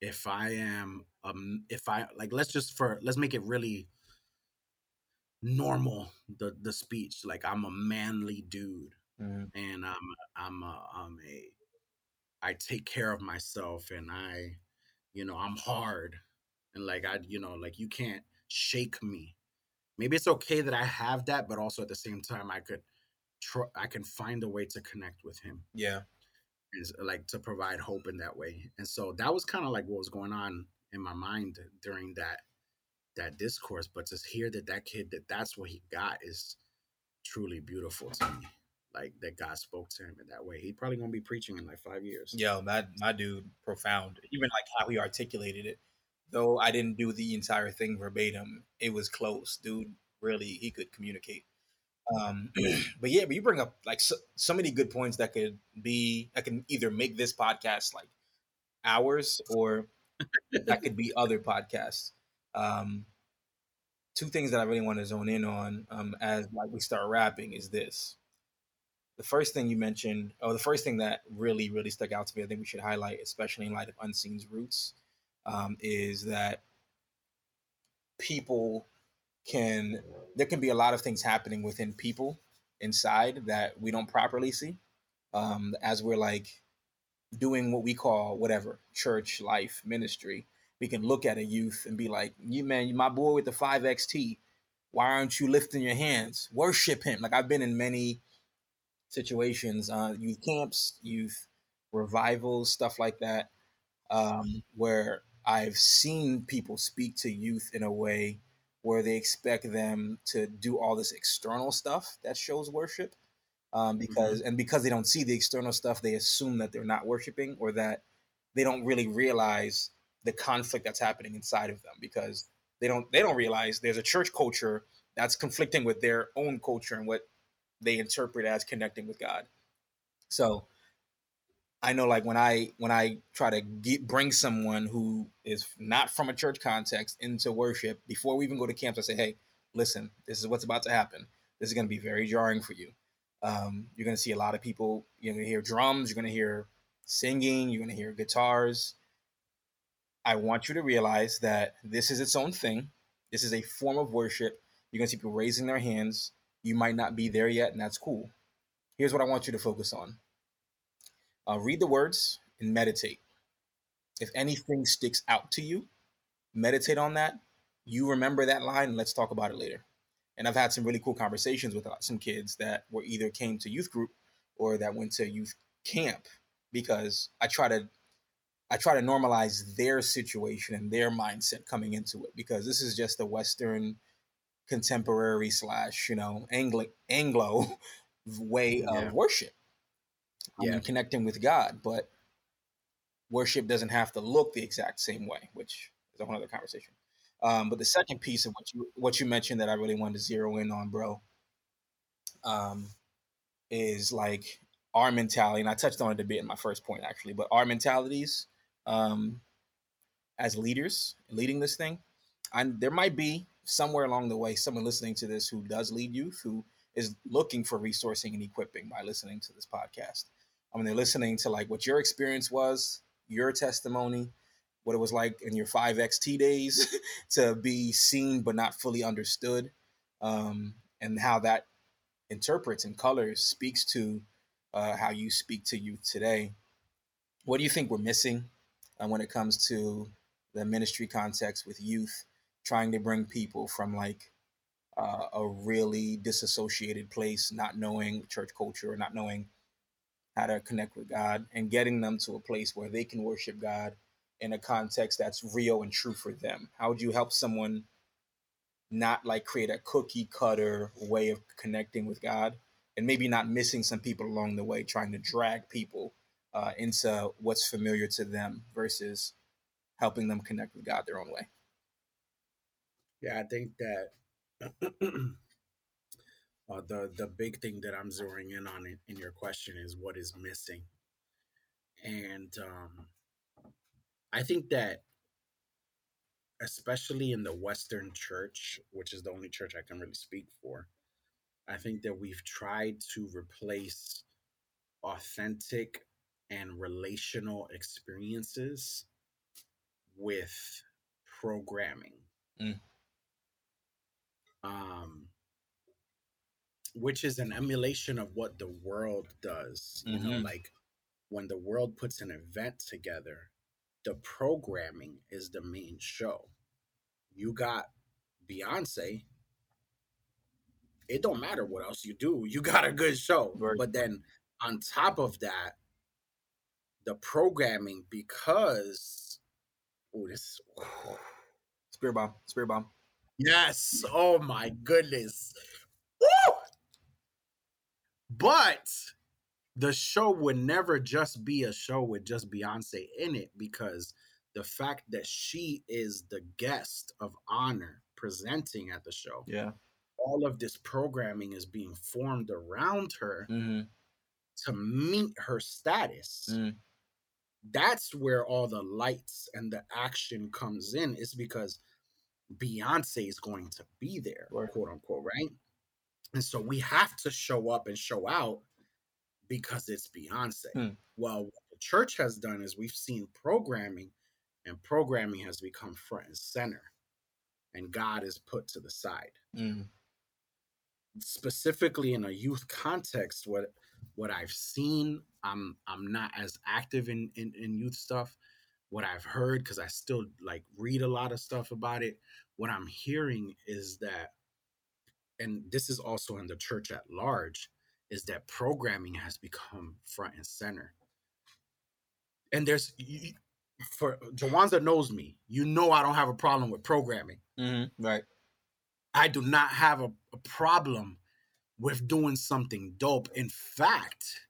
if 0.00 0.26
I 0.26 0.50
am, 0.50 1.06
um, 1.24 1.64
if 1.68 1.88
I 1.88 2.06
like, 2.16 2.32
let's 2.32 2.52
just 2.52 2.76
for 2.76 2.98
let's 3.02 3.18
make 3.18 3.34
it 3.34 3.42
really 3.42 3.88
normal 5.46 6.12
the 6.28 6.56
the 6.60 6.72
speech. 6.72 7.24
Like 7.24 7.44
I'm 7.44 7.64
a 7.64 7.70
manly 7.70 8.42
dude, 8.42 8.94
hmm 9.18 9.46
and 9.54 9.86
I'm 9.86 10.14
I'm 10.36 10.62
a 10.64 10.88
I'm 10.94 11.20
a 11.26 11.50
I 12.42 12.54
take 12.54 12.86
care 12.86 13.12
of 13.12 13.20
myself 13.20 13.90
and 13.90 14.10
I 14.10 14.58
you 15.14 15.24
know 15.24 15.36
I'm 15.38 15.56
hard 15.56 16.16
and 16.74 16.86
like 16.86 17.04
I 17.06 17.20
you 17.22 17.40
know 17.40 17.54
like 17.54 17.78
you 17.78 17.88
can't 17.88 18.24
shake 18.48 19.02
me. 19.02 19.36
Maybe 19.98 20.16
it's 20.16 20.28
okay 20.28 20.62
that 20.62 20.74
I 20.74 20.84
have 20.84 21.26
that, 21.26 21.48
but 21.48 21.58
also 21.58 21.82
at 21.82 21.88
the 21.88 21.96
same 21.96 22.22
time 22.22 22.50
I 22.50 22.60
could 22.60 22.82
try 23.40 23.66
I 23.76 23.88
can 23.88 24.04
find 24.04 24.44
a 24.44 24.48
way 24.50 24.66
to 24.66 24.82
connect 24.82 25.24
with 25.24 25.40
him 25.40 25.66
Yeah. 25.72 26.02
is 26.72 26.92
like 27.02 27.26
to 27.28 27.38
provide 27.38 27.80
hope 27.80 28.06
in 28.06 28.18
that 28.18 28.36
way. 28.36 28.70
And 28.78 28.86
so 28.86 29.12
that 29.14 29.32
was 29.32 29.44
kind 29.44 29.64
of 29.64 29.70
like 29.72 29.86
what 29.86 29.98
was 29.98 30.08
going 30.08 30.32
on 30.32 30.66
in 30.92 31.00
my 31.00 31.14
mind 31.14 31.58
during 31.82 32.14
that 32.14 32.42
that 33.16 33.38
discourse. 33.38 33.88
But 33.92 34.06
to 34.06 34.18
hear 34.28 34.50
that 34.50 34.66
that 34.66 34.84
kid 34.84 35.10
that 35.10 35.28
that's 35.28 35.56
what 35.56 35.70
he 35.70 35.82
got 35.92 36.18
is 36.22 36.56
truly 37.24 37.60
beautiful 37.60 38.10
to 38.10 38.24
me. 38.24 38.46
Like 38.94 39.12
that 39.20 39.36
God 39.36 39.58
spoke 39.58 39.90
to 39.90 40.04
him 40.04 40.16
in 40.20 40.28
that 40.28 40.44
way. 40.44 40.60
He 40.60 40.72
probably 40.72 40.96
gonna 40.96 41.10
be 41.10 41.20
preaching 41.20 41.58
in 41.58 41.66
like 41.66 41.80
five 41.80 42.04
years. 42.04 42.34
Yo, 42.36 42.62
that 42.62 42.88
my 42.98 43.12
dude, 43.12 43.50
profound. 43.64 44.20
Even 44.32 44.48
like 44.54 44.64
how 44.78 44.88
he 44.88 44.98
articulated 44.98 45.66
it. 45.66 45.78
Though 46.30 46.58
I 46.58 46.70
didn't 46.70 46.96
do 46.96 47.12
the 47.12 47.34
entire 47.34 47.70
thing 47.70 47.98
verbatim, 47.98 48.64
it 48.80 48.92
was 48.92 49.08
close. 49.08 49.58
Dude, 49.62 49.92
really, 50.20 50.46
he 50.46 50.70
could 50.70 50.92
communicate. 50.92 51.44
Um, 52.18 52.50
but 53.00 53.10
yeah, 53.10 53.26
but 53.26 53.34
you 53.34 53.42
bring 53.42 53.60
up 53.60 53.76
like 53.84 54.00
so, 54.00 54.16
so 54.34 54.54
many 54.54 54.70
good 54.70 54.90
points 54.90 55.18
that 55.18 55.32
could 55.32 55.58
be 55.80 56.30
that 56.34 56.44
can 56.44 56.64
either 56.68 56.90
make 56.90 57.16
this 57.16 57.34
podcast 57.34 57.94
like 57.94 58.08
hours 58.84 59.40
or 59.50 59.88
that 60.66 60.82
could 60.82 60.96
be 60.96 61.12
other 61.16 61.38
podcasts. 61.38 62.12
Um, 62.56 63.04
two 64.14 64.26
things 64.26 64.50
that 64.50 64.60
I 64.60 64.64
really 64.64 64.80
want 64.80 64.98
to 64.98 65.06
zone 65.06 65.28
in 65.28 65.44
on 65.44 65.86
um, 65.90 66.16
as 66.20 66.48
like 66.52 66.70
we 66.72 66.80
start 66.80 67.06
wrapping 67.08 67.52
is 67.52 67.68
this. 67.68 68.16
the 69.16 69.22
first 69.22 69.54
thing 69.54 69.68
you 69.68 69.76
mentioned, 69.76 70.32
or 70.42 70.52
the 70.52 70.58
first 70.58 70.84
thing 70.84 70.98
that 70.98 71.22
really, 71.34 71.70
really 71.70 71.90
stuck 71.90 72.12
out 72.12 72.26
to 72.26 72.36
me, 72.36 72.44
I 72.44 72.46
think 72.46 72.60
we 72.60 72.66
should 72.66 72.80
highlight, 72.80 73.18
especially 73.22 73.66
in 73.66 73.72
light 73.72 73.88
of 73.88 73.94
Unseen's 73.98 74.46
roots, 74.50 74.92
um, 75.46 75.76
is 75.80 76.24
that 76.26 76.62
people 78.18 78.86
can, 79.46 80.02
there 80.34 80.46
can 80.46 80.60
be 80.60 80.68
a 80.68 80.74
lot 80.74 80.92
of 80.92 81.00
things 81.00 81.22
happening 81.22 81.62
within 81.62 81.92
people 81.94 82.38
inside 82.80 83.46
that 83.46 83.80
we 83.80 83.90
don't 83.90 84.08
properly 84.08 84.52
see. 84.52 84.76
Um, 85.32 85.74
as 85.82 86.02
we're 86.02 86.16
like 86.16 86.46
doing 87.36 87.72
what 87.72 87.82
we 87.82 87.94
call 87.94 88.36
whatever 88.36 88.78
church 88.94 89.40
life 89.40 89.82
ministry, 89.84 90.46
we 90.80 90.88
can 90.88 91.02
look 91.02 91.24
at 91.24 91.38
a 91.38 91.44
youth 91.44 91.84
and 91.86 91.96
be 91.96 92.08
like, 92.08 92.34
"You 92.38 92.64
man, 92.64 92.94
my 92.96 93.08
boy 93.08 93.34
with 93.34 93.44
the 93.44 93.52
five 93.52 93.82
XT, 93.82 94.38
why 94.90 95.06
aren't 95.06 95.40
you 95.40 95.48
lifting 95.48 95.82
your 95.82 95.94
hands? 95.94 96.48
Worship 96.52 97.02
him." 97.02 97.20
Like 97.20 97.32
I've 97.32 97.48
been 97.48 97.62
in 97.62 97.76
many 97.76 98.20
situations, 99.08 99.90
uh, 99.90 100.14
youth 100.18 100.40
camps, 100.44 100.98
youth 101.02 101.46
revivals, 101.92 102.72
stuff 102.72 102.98
like 102.98 103.18
that, 103.20 103.50
um, 104.10 104.62
where 104.74 105.22
I've 105.44 105.76
seen 105.76 106.42
people 106.42 106.76
speak 106.76 107.16
to 107.18 107.30
youth 107.30 107.70
in 107.72 107.82
a 107.82 107.92
way 107.92 108.40
where 108.82 109.02
they 109.02 109.16
expect 109.16 109.70
them 109.72 110.18
to 110.26 110.46
do 110.46 110.78
all 110.78 110.94
this 110.94 111.12
external 111.12 111.72
stuff 111.72 112.18
that 112.22 112.36
shows 112.36 112.70
worship. 112.70 113.14
Um, 113.72 113.98
because 113.98 114.38
mm-hmm. 114.38 114.48
and 114.48 114.56
because 114.56 114.82
they 114.82 114.90
don't 114.90 115.08
see 115.08 115.24
the 115.24 115.34
external 115.34 115.72
stuff, 115.72 116.00
they 116.00 116.14
assume 116.14 116.58
that 116.58 116.72
they're 116.72 116.84
not 116.84 117.04
worshiping 117.04 117.56
or 117.58 117.72
that 117.72 118.02
they 118.54 118.62
don't 118.62 118.84
really 118.84 119.08
realize 119.08 119.90
the 120.26 120.32
conflict 120.32 120.84
that's 120.84 121.00
happening 121.00 121.34
inside 121.34 121.70
of 121.70 121.82
them 121.82 121.94
because 122.00 122.48
they 122.80 122.88
don't 122.88 123.10
they 123.12 123.20
don't 123.20 123.36
realize 123.36 123.80
there's 123.80 123.96
a 123.96 124.02
church 124.02 124.32
culture 124.36 124.84
that's 125.16 125.36
conflicting 125.36 125.84
with 125.84 126.00
their 126.00 126.28
own 126.36 126.60
culture 126.62 126.94
and 126.94 127.06
what 127.06 127.22
they 127.80 127.98
interpret 127.98 128.44
as 128.44 128.64
connecting 128.64 129.06
with 129.06 129.18
God. 129.18 129.44
So 130.28 130.66
I 131.82 131.92
know 131.92 132.06
like 132.06 132.24
when 132.24 132.36
I 132.36 132.72
when 132.78 132.90
I 132.90 133.18
try 133.32 133.50
to 133.50 133.60
get, 133.60 134.06
bring 134.06 134.32
someone 134.32 134.86
who 134.86 135.28
is 135.44 135.66
not 135.78 136.10
from 136.10 136.28
a 136.28 136.34
church 136.34 136.60
context 136.60 137.16
into 137.20 137.52
worship 137.52 138.00
before 138.06 138.36
we 138.36 138.44
even 138.44 138.58
go 138.58 138.66
to 138.66 138.74
camps, 138.74 138.98
I 138.98 139.02
say, 139.02 139.14
hey, 139.14 139.36
listen, 139.72 140.10
this 140.26 140.40
is 140.40 140.48
what's 140.48 140.64
about 140.64 140.82
to 140.82 140.90
happen. 140.90 141.26
This 141.60 141.70
is 141.70 141.74
going 141.74 141.86
to 141.86 141.88
be 141.88 141.98
very 141.98 142.26
jarring 142.26 142.60
for 142.60 142.72
you. 142.72 142.90
Um, 143.42 143.86
you're 143.94 144.04
going 144.04 144.16
to 144.16 144.20
see 144.20 144.32
a 144.32 144.36
lot 144.36 144.54
of 144.54 144.60
people. 144.60 145.06
You're 145.20 145.34
going 145.34 145.44
to 145.44 145.48
hear 145.48 145.62
drums. 145.62 146.10
You're 146.10 146.20
going 146.20 146.26
to 146.26 146.32
hear 146.32 146.66
singing. 147.04 147.68
You're 147.68 147.80
going 147.80 147.94
to 147.94 147.96
hear 147.96 148.12
guitars. 148.12 148.94
I 150.26 150.34
want 150.34 150.68
you 150.68 150.74
to 150.74 150.82
realize 150.82 151.38
that 151.38 151.76
this 151.84 152.10
is 152.10 152.18
its 152.18 152.34
own 152.34 152.50
thing. 152.50 152.90
This 153.30 153.44
is 153.44 153.54
a 153.54 153.62
form 153.62 153.96
of 153.96 154.10
worship. 154.10 154.60
You're 154.90 154.98
going 154.98 155.06
to 155.06 155.10
see 155.12 155.18
people 155.18 155.30
raising 155.30 155.66
their 155.66 155.78
hands. 155.78 156.32
You 156.64 156.74
might 156.74 156.96
not 156.96 157.14
be 157.14 157.28
there 157.28 157.48
yet, 157.48 157.70
and 157.70 157.80
that's 157.80 157.96
cool. 157.96 158.28
Here's 158.98 159.12
what 159.12 159.22
I 159.22 159.26
want 159.26 159.46
you 159.46 159.52
to 159.52 159.58
focus 159.58 159.92
on 159.92 160.16
uh, 161.48 161.60
read 161.60 161.78
the 161.78 161.86
words 161.86 162.40
and 162.60 162.74
meditate. 162.74 163.20
If 164.20 164.30
anything 164.34 164.84
sticks 164.84 165.22
out 165.28 165.52
to 165.52 165.62
you, 165.62 165.86
meditate 166.52 166.98
on 166.98 167.14
that. 167.14 167.34
You 167.84 168.10
remember 168.10 168.46
that 168.46 168.62
line, 168.62 168.88
and 168.88 168.96
let's 168.96 169.12
talk 169.12 169.30
about 169.30 169.52
it 169.52 169.58
later. 169.58 169.84
And 170.36 170.48
I've 170.48 170.56
had 170.56 170.72
some 170.72 170.82
really 170.82 170.98
cool 170.98 171.14
conversations 171.14 171.72
with 171.72 171.86
uh, 171.86 171.94
some 172.00 172.18
kids 172.18 172.56
that 172.56 172.84
were 172.90 173.04
either 173.04 173.30
came 173.30 173.58
to 173.58 173.70
youth 173.70 173.92
group 173.92 174.10
or 174.56 174.76
that 174.76 174.96
went 174.96 175.12
to 175.12 175.30
youth 175.30 175.54
camp 175.84 176.26
because 176.72 177.28
I 177.40 177.46
try 177.46 177.68
to 177.68 177.88
I 178.70 178.76
try 178.76 178.94
to 178.94 179.06
normalize 179.06 179.76
their 179.76 180.02
situation 180.02 180.74
and 180.74 180.90
their 180.90 181.10
mindset 181.10 181.66
coming 181.66 181.92
into 181.92 182.24
it 182.24 182.30
because 182.34 182.66
this 182.66 182.80
is 182.80 182.96
just 182.96 183.18
the 183.18 183.26
Western 183.26 183.96
contemporary 184.68 185.50
slash 185.50 186.08
you 186.08 186.16
know 186.16 186.46
Anglo 186.50 186.84
Anglo 187.08 187.78
way 188.26 188.82
yeah. 188.82 189.02
of 189.02 189.12
worship. 189.12 189.52
Yeah, 190.60 190.72
mean, 190.72 190.80
connecting 190.80 191.24
with 191.24 191.42
God, 191.42 191.80
but 191.84 192.08
worship 193.30 193.66
doesn't 193.66 193.90
have 193.90 194.12
to 194.12 194.20
look 194.20 194.52
the 194.52 194.62
exact 194.62 195.00
same 195.00 195.28
way, 195.28 195.50
which 195.52 195.90
is 196.14 196.20
a 196.20 196.24
whole 196.24 196.36
other 196.36 196.46
conversation. 196.46 196.94
Um, 197.42 197.68
but 197.68 197.78
the 197.78 197.84
second 197.84 198.20
piece 198.20 198.46
of 198.46 198.52
what 198.54 198.72
you 198.72 198.88
what 198.94 199.20
you 199.20 199.26
mentioned 199.26 199.60
that 199.60 199.68
I 199.68 199.74
really 199.74 199.94
wanted 199.94 200.14
to 200.14 200.20
zero 200.20 200.56
in 200.56 200.72
on, 200.72 200.88
bro, 200.88 201.20
um, 202.42 202.88
is 203.70 204.12
like 204.12 204.60
our 204.94 205.12
mentality, 205.12 205.60
and 205.60 205.68
I 205.68 205.74
touched 205.74 206.00
on 206.00 206.10
it 206.10 206.20
a 206.20 206.24
bit 206.24 206.38
in 206.38 206.46
my 206.46 206.56
first 206.56 206.84
point 206.84 207.04
actually, 207.04 207.34
but 207.34 207.48
our 207.52 207.64
mentalities 207.64 208.46
um, 208.86 209.40
as 210.38 210.56
leaders 210.56 211.16
leading 211.30 211.60
this 211.60 211.76
thing, 211.76 211.98
and 212.52 212.80
there 212.80 212.90
might 212.90 213.16
be 213.16 213.46
somewhere 213.64 214.04
along 214.04 214.28
the 214.28 214.36
way 214.36 214.54
someone 214.54 214.84
listening 214.84 215.14
to 215.14 215.26
this 215.26 215.48
who 215.48 215.62
does 215.62 215.90
lead 215.90 216.14
youth 216.14 216.40
who 216.42 216.64
is 216.94 217.14
looking 217.28 217.62
for 217.62 217.78
resourcing 217.78 218.32
and 218.32 218.42
equipping 218.42 218.88
by 218.88 219.02
listening 219.02 219.40
to 219.40 219.52
this 219.52 219.66
podcast. 219.66 220.24
I 220.74 220.78
mean, 220.78 220.86
they're 220.86 220.94
listening 220.94 221.36
to 221.38 221.50
like 221.50 221.68
what 221.68 221.86
your 221.86 221.98
experience 221.98 222.50
was, 222.50 223.02
your 223.28 223.52
testimony, 223.52 224.30
what 224.84 224.94
it 224.94 224.98
was 224.98 225.12
like 225.12 225.38
in 225.42 225.54
your 225.54 225.66
5XT 225.66 226.38
days 226.38 226.96
to 227.30 227.54
be 227.54 227.92
seen 227.92 228.42
but 228.42 228.54
not 228.54 228.74
fully 228.74 229.04
understood, 229.04 229.70
um, 230.22 230.74
and 231.00 231.20
how 231.20 231.38
that 231.40 231.66
interprets 232.30 232.84
and 232.84 232.96
colors 232.96 233.42
speaks 233.42 233.84
to 233.84 234.22
uh, 234.72 234.96
how 234.96 235.10
you 235.10 235.30
speak 235.30 235.64
to 235.64 235.78
youth 235.78 236.02
today. 236.10 236.52
What 237.44 237.58
do 237.58 237.64
you 237.64 237.70
think 237.70 237.90
we're 237.90 237.98
missing 237.98 238.46
uh, 239.00 239.08
when 239.08 239.20
it 239.20 239.30
comes 239.30 239.66
to 239.68 240.08
the 240.54 240.64
ministry 240.64 241.06
context 241.06 241.66
with 241.66 241.80
youth? 241.80 242.24
trying 242.66 242.90
to 242.90 242.98
bring 242.98 243.24
people 243.24 243.68
from 243.68 243.96
like 243.96 244.32
uh, 244.98 245.26
a 245.34 245.46
really 245.46 246.16
disassociated 246.16 247.10
place, 247.10 247.52
not 247.52 247.78
knowing 247.78 248.26
church 248.28 248.50
culture 248.56 248.92
or 248.92 248.96
not 248.96 249.14
knowing 249.14 249.46
how 250.36 250.46
to 250.46 250.60
connect 250.60 250.96
with 250.96 251.08
God, 251.08 251.46
and 251.54 251.70
getting 251.70 252.00
them 252.00 252.18
to 252.18 252.34
a 252.34 252.40
place 252.40 252.74
where 252.74 252.90
they 252.90 253.04
can 253.04 253.22
worship 253.22 253.58
God 253.58 253.92
in 254.40 254.52
a 254.52 254.58
context 254.58 255.18
that's 255.18 255.44
real 255.54 255.82
and 255.82 255.92
true 255.92 256.12
for 256.12 256.32
them. 256.32 256.68
How 256.76 256.90
would 256.90 257.00
you 257.00 257.12
help 257.12 257.32
someone 257.32 257.84
not 258.90 259.24
like 259.24 259.44
create 259.44 259.70
a 259.70 259.80
cookie 259.84 260.28
cutter 260.30 260.92
way 261.00 261.30
of 261.30 261.40
connecting 261.56 262.04
with 262.04 262.20
God, 262.20 262.54
and 262.96 263.06
maybe 263.06 263.28
not 263.28 263.48
missing 263.48 263.82
some 263.82 264.00
people 264.00 264.26
along 264.26 264.56
the 264.56 264.64
way, 264.64 264.82
trying 264.82 265.12
to 265.12 265.18
drag 265.18 265.68
people 265.68 266.14
uh, 266.56 266.72
into 266.78 267.30
what's 267.36 267.68
familiar 267.68 268.06
to 268.06 268.24
them 268.24 268.62
versus 268.74 269.34
helping 269.96 270.26
them 270.26 270.40
connect 270.40 270.74
with 270.74 270.86
God 270.86 271.02
their 271.06 271.20
own 271.20 271.30
way? 271.30 271.46
Yeah, 273.20 273.38
I 273.38 273.42
think 273.42 273.72
that 273.78 274.12
uh, 276.70 276.80
the 276.88 277.12
the 277.14 277.26
big 277.36 277.60
thing 277.60 277.80
that 277.82 277.94
I'm 277.94 278.08
zeroing 278.08 278.56
in 278.56 278.66
on 278.66 278.86
in, 278.86 278.98
in 279.06 279.16
your 279.16 279.32
question 279.32 279.76
is 279.76 279.96
what 280.00 280.16
is 280.16 280.34
missing, 280.40 280.80
and 282.02 282.54
um, 282.58 283.06
I 284.32 284.42
think 284.42 284.70
that 284.70 285.02
especially 286.62 287.32
in 287.32 287.42
the 287.42 287.52
Western 287.52 288.10
church, 288.14 288.80
which 288.92 289.12
is 289.12 289.22
the 289.22 289.30
only 289.30 289.50
church 289.50 289.74
I 289.78 289.82
can 289.86 290.00
really 290.00 290.14
speak 290.14 290.46
for, 290.62 290.88
I 291.68 291.76
think 291.76 292.00
that 292.02 292.18
we've 292.18 292.42
tried 292.44 292.96
to 293.14 293.28
replace 293.34 294.22
authentic 295.02 296.05
and 296.50 296.80
relational 296.80 297.68
experiences 297.72 299.04
with 300.16 300.82
programming. 301.40 302.14
Mm 302.60 302.80
um, 304.66 305.26
which 306.94 307.24
is 307.24 307.38
an 307.38 307.52
emulation 307.52 308.18
of 308.18 308.28
what 308.34 308.58
the 308.58 308.68
world 308.82 309.26
does. 309.42 310.02
You 310.06 310.18
mm-hmm. 310.18 310.30
know, 310.30 310.38
like 310.38 310.72
when 311.28 311.48
the 311.48 311.58
world 311.58 311.96
puts 311.96 312.20
an 312.20 312.30
event 312.30 312.78
together, 312.80 313.38
the 314.04 314.14
programming 314.22 315.18
is 315.30 315.50
the 315.50 315.62
main 315.62 315.96
show. 316.00 316.48
You 317.34 317.52
got 317.52 317.86
Beyonce. 318.50 319.24
It 321.08 321.22
don't 321.22 321.40
matter 321.40 321.64
what 321.64 321.84
else 321.84 322.04
you 322.04 322.14
do. 322.14 322.44
You 322.48 322.62
got 322.62 322.84
a 322.84 322.92
good 322.92 323.18
show. 323.18 323.52
Right. 323.56 323.76
But 323.78 323.92
then 323.92 324.22
on 324.60 324.80
top 324.80 325.18
of 325.18 325.38
that, 325.40 325.72
the 327.06 327.14
programming 327.16 328.04
because 328.10 329.38
oh 330.14 330.26
this 330.28 330.60
Spirit 331.96 332.12
bomb, 332.12 332.34
spirit 332.44 332.66
bomb. 332.66 332.84
Yes. 333.38 334.04
Oh 334.12 334.38
my 334.38 334.70
goodness. 334.84 335.54
Woo! 336.20 336.54
But 338.28 338.86
the 339.76 339.94
show 339.94 340.30
would 340.30 340.58
never 340.58 340.98
just 340.98 341.42
be 341.42 341.62
a 341.62 341.72
show 341.72 342.02
with 342.02 342.26
just 342.26 342.50
Beyonce 342.50 343.06
in 343.18 343.34
it 343.34 343.50
because 343.56 344.12
the 344.54 344.62
fact 344.62 345.04
that 345.08 345.26
she 345.26 345.84
is 345.88 346.24
the 346.28 346.42
guest 346.58 347.14
of 347.20 347.32
honor 347.48 348.02
presenting 348.14 348.90
at 348.90 349.02
the 349.02 349.12
show. 349.12 349.42
Yeah. 349.46 349.70
All 350.18 350.44
of 350.44 350.58
this 350.58 350.76
programming 350.76 351.54
is 351.54 351.64
being 351.64 351.94
formed 351.94 352.50
around 352.50 353.14
her 353.20 353.46
mm-hmm. 353.50 353.80
to 354.66 354.72
meet 354.74 355.32
her 355.38 355.60
status. 355.60 356.50
Mm. 356.52 356.74
That's 357.72 358.14
where 358.14 358.46
all 358.46 358.68
the 358.68 358.82
lights 358.82 359.48
and 359.54 359.72
the 359.72 359.82
action 359.94 360.50
comes 360.52 360.94
in, 360.94 361.16
is 361.16 361.34
because 361.34 361.80
Beyonce 362.58 363.28
is 363.28 363.40
going 363.40 363.70
to 363.70 363.84
be 364.00 364.20
there, 364.20 364.48
right. 364.50 364.70
quote 364.70 364.88
unquote, 364.90 365.24
right? 365.24 365.50
And 366.34 366.44
so 366.44 366.60
we 366.60 366.78
have 366.80 367.16
to 367.16 367.30
show 367.30 367.70
up 367.70 367.86
and 367.86 367.96
show 367.96 368.28
out 368.28 368.60
because 369.48 369.88
it's 369.88 370.10
Beyonce. 370.16 370.66
Hmm. 370.72 370.88
Well, 371.16 371.44
what 371.44 371.62
the 371.70 371.78
church 371.80 372.16
has 372.18 372.36
done 372.36 372.62
is 372.62 372.76
we've 372.76 372.90
seen 372.90 373.26
programming, 373.34 374.10
and 374.66 374.82
programming 374.82 375.40
has 375.40 375.60
become 375.60 375.94
front 375.94 376.26
and 376.26 376.36
center, 376.36 376.82
and 377.74 377.90
God 377.90 378.22
is 378.22 378.38
put 378.38 378.68
to 378.68 378.80
the 378.80 378.90
side. 378.90 379.30
Mm. 379.56 379.86
Specifically 381.18 382.14
in 382.14 382.26
a 382.26 382.30
youth 382.30 382.66
context, 382.68 383.46
what 383.46 383.72
what 384.16 384.30
I've 384.30 384.50
seen, 384.50 385.22
I'm 385.46 385.76
I'm 385.86 386.10
not 386.10 386.32
as 386.38 386.58
active 386.66 387.08
in 387.08 387.30
in, 387.36 387.52
in 387.58 387.74
youth 387.74 387.94
stuff. 387.94 388.36
What 388.90 389.04
I've 389.04 389.24
heard, 389.24 389.64
because 389.64 389.78
I 389.78 389.88
still 389.88 390.24
like 390.40 390.62
read 390.76 391.02
a 391.02 391.08
lot 391.08 391.32
of 391.32 391.40
stuff 391.40 391.70
about 391.72 392.02
it. 392.02 392.18
What 392.56 392.70
I'm 392.70 392.86
hearing 392.86 393.54
is 393.66 393.98
that, 393.98 394.32
and 395.40 395.64
this 395.70 395.90
is 395.90 395.98
also 395.98 396.38
in 396.38 396.46
the 396.46 396.56
church 396.56 396.90
at 396.92 397.02
large, 397.10 397.68
is 398.10 398.24
that 398.24 398.46
programming 398.46 399.14
has 399.14 399.36
become 399.36 399.96
front 400.04 400.34
and 400.36 400.46
center. 400.46 400.94
And 402.52 402.66
there's 402.66 402.94
for 403.90 404.18
Jawanza 404.34 404.82
knows 404.82 405.10
me, 405.10 405.36
you 405.48 405.64
know 405.64 405.90
I 405.90 406.02
don't 406.02 406.14
have 406.14 406.28
a 406.28 406.34
problem 406.34 406.70
with 406.70 406.82
programming. 406.82 407.40
Mhm. 407.58 407.90
Right. 407.98 408.24
I 409.14 409.28
do 409.28 409.42
not 409.42 409.68
have 409.70 410.00
a, 410.00 410.12
a 410.32 410.36
problem 410.44 411.18
with 411.78 412.06
doing 412.06 412.36
something 412.36 412.94
dope. 412.98 413.28
In 413.34 413.48
fact, 413.48 414.45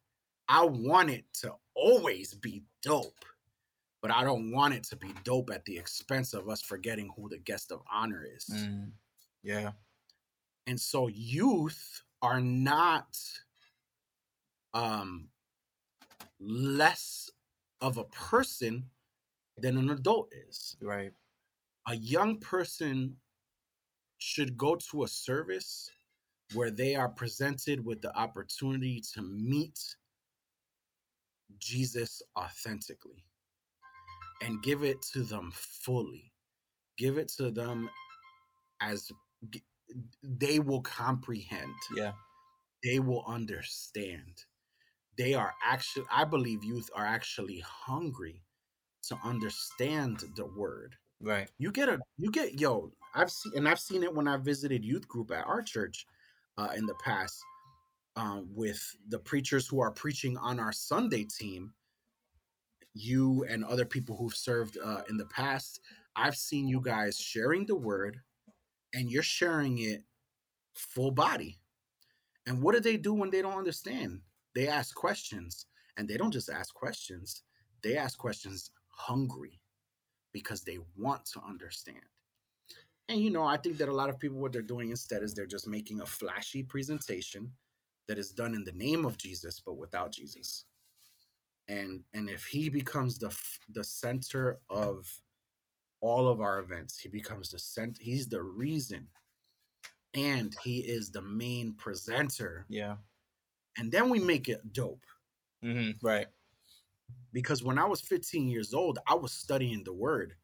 I 0.48 0.64
want 0.64 1.10
it 1.10 1.24
to 1.40 1.52
always 1.74 2.34
be 2.34 2.62
dope, 2.82 3.24
but 4.02 4.10
I 4.10 4.24
don't 4.24 4.52
want 4.52 4.74
it 4.74 4.84
to 4.84 4.96
be 4.96 5.12
dope 5.24 5.50
at 5.50 5.64
the 5.64 5.76
expense 5.76 6.34
of 6.34 6.48
us 6.48 6.62
forgetting 6.62 7.10
who 7.16 7.28
the 7.28 7.38
guest 7.38 7.72
of 7.72 7.82
honor 7.92 8.24
is. 8.24 8.44
Mm. 8.52 8.90
Yeah. 9.42 9.72
And 10.66 10.80
so 10.80 11.08
youth 11.08 12.02
are 12.22 12.40
not 12.40 13.18
um 14.74 15.28
less 16.40 17.30
of 17.80 17.98
a 17.98 18.04
person 18.04 18.84
than 19.58 19.76
an 19.76 19.90
adult 19.90 20.32
is. 20.48 20.76
Right. 20.80 21.12
A 21.88 21.96
young 21.96 22.38
person 22.38 23.16
should 24.18 24.56
go 24.56 24.76
to 24.90 25.04
a 25.04 25.08
service 25.08 25.90
where 26.54 26.70
they 26.70 26.94
are 26.94 27.08
presented 27.08 27.84
with 27.84 28.00
the 28.02 28.16
opportunity 28.16 29.02
to 29.14 29.22
meet 29.22 29.78
Jesus 31.58 32.22
authentically 32.36 33.24
and 34.42 34.62
give 34.62 34.82
it 34.82 35.00
to 35.12 35.22
them 35.22 35.52
fully. 35.54 36.32
Give 36.98 37.18
it 37.18 37.28
to 37.38 37.50
them 37.50 37.90
as 38.80 39.10
g- 39.50 39.64
they 40.22 40.58
will 40.60 40.82
comprehend 40.82 41.72
Yeah. 41.96 42.12
they 42.84 42.98
will 43.00 43.24
understand. 43.26 44.44
They 45.18 45.34
are 45.34 45.54
actually, 45.64 46.06
I 46.10 46.24
believe 46.24 46.64
youth 46.64 46.90
are 46.94 47.04
actually 47.06 47.60
hungry 47.60 48.42
to 49.04 49.16
understand 49.24 50.24
the 50.36 50.46
word. 50.46 50.96
Right. 51.20 51.50
You 51.58 51.72
get 51.72 51.88
a, 51.88 51.98
you 52.18 52.30
get, 52.30 52.60
yo, 52.60 52.92
I've 53.14 53.30
seen, 53.30 53.52
and 53.56 53.68
I've 53.68 53.80
seen 53.80 54.02
it 54.02 54.14
when 54.14 54.28
I 54.28 54.36
visited 54.36 54.84
youth 54.84 55.08
group 55.08 55.30
at 55.30 55.46
our 55.46 55.62
church 55.62 56.06
uh, 56.58 56.70
in 56.76 56.86
the 56.86 56.94
past 56.96 57.40
um, 58.16 58.48
with 58.54 58.96
the 59.08 59.18
preachers 59.18 59.68
who 59.68 59.80
are 59.80 59.90
preaching 59.90 60.36
on 60.38 60.58
our 60.58 60.72
Sunday 60.72 61.24
team. 61.24 61.72
You 62.94 63.44
and 63.48 63.62
other 63.64 63.84
people 63.84 64.16
who've 64.16 64.34
served 64.34 64.78
uh, 64.82 65.02
in 65.10 65.18
the 65.18 65.26
past, 65.26 65.80
I've 66.16 66.36
seen 66.36 66.66
you 66.66 66.80
guys 66.80 67.18
sharing 67.18 67.66
the 67.66 67.76
word 67.76 68.20
and 68.94 69.10
you're 69.10 69.22
sharing 69.22 69.78
it 69.78 70.02
full 70.74 71.10
body. 71.10 71.58
And 72.46 72.62
what 72.62 72.74
do 72.74 72.80
they 72.80 72.96
do 72.96 73.12
when 73.12 73.30
they 73.30 73.42
don't 73.42 73.58
understand? 73.58 74.20
They 74.54 74.68
ask 74.68 74.94
questions, 74.94 75.66
and 75.98 76.08
they 76.08 76.16
don't 76.16 76.30
just 76.30 76.48
ask 76.48 76.72
questions, 76.72 77.42
they 77.82 77.96
ask 77.96 78.18
questions 78.18 78.70
hungry 78.88 79.60
because 80.32 80.62
they 80.62 80.78
want 80.96 81.26
to 81.26 81.40
understand. 81.46 82.00
And 83.08 83.20
you 83.20 83.30
know, 83.30 83.44
I 83.44 83.58
think 83.58 83.76
that 83.78 83.88
a 83.88 83.94
lot 83.94 84.08
of 84.08 84.18
people, 84.18 84.38
what 84.38 84.52
they're 84.52 84.62
doing 84.62 84.90
instead 84.90 85.22
is 85.22 85.34
they're 85.34 85.46
just 85.46 85.68
making 85.68 86.00
a 86.00 86.06
flashy 86.06 86.62
presentation 86.62 87.52
that 88.08 88.18
is 88.18 88.30
done 88.30 88.54
in 88.54 88.64
the 88.64 88.72
name 88.72 89.04
of 89.04 89.16
Jesus, 89.18 89.60
but 89.60 89.76
without 89.76 90.12
Jesus. 90.12 90.64
And 91.68 92.02
and 92.14 92.30
if 92.30 92.44
he 92.44 92.68
becomes 92.68 93.18
the 93.18 93.36
the 93.70 93.84
center 93.84 94.60
of 94.70 95.12
all 96.00 96.28
of 96.28 96.40
our 96.40 96.60
events, 96.60 96.98
he 96.98 97.08
becomes 97.08 97.50
the 97.50 97.58
center. 97.58 98.00
He's 98.00 98.28
the 98.28 98.42
reason, 98.42 99.08
and 100.14 100.54
he 100.62 100.78
is 100.78 101.10
the 101.10 101.22
main 101.22 101.74
presenter 101.74 102.66
Yeah. 102.68 102.96
and 103.78 103.90
then 103.90 104.08
we 104.10 104.18
make 104.20 104.48
it 104.48 104.72
dope. 104.72 105.04
Mm-hmm, 105.64 106.06
Right. 106.06 106.28
Because 107.32 107.62
when 107.62 107.78
I 107.78 107.84
was 107.84 108.00
15 108.00 108.48
years 108.48 108.72
old, 108.72 108.98
I 109.06 109.14
was 109.14 109.32
studying 109.32 109.82
the 109.84 109.92
word. 109.92 110.36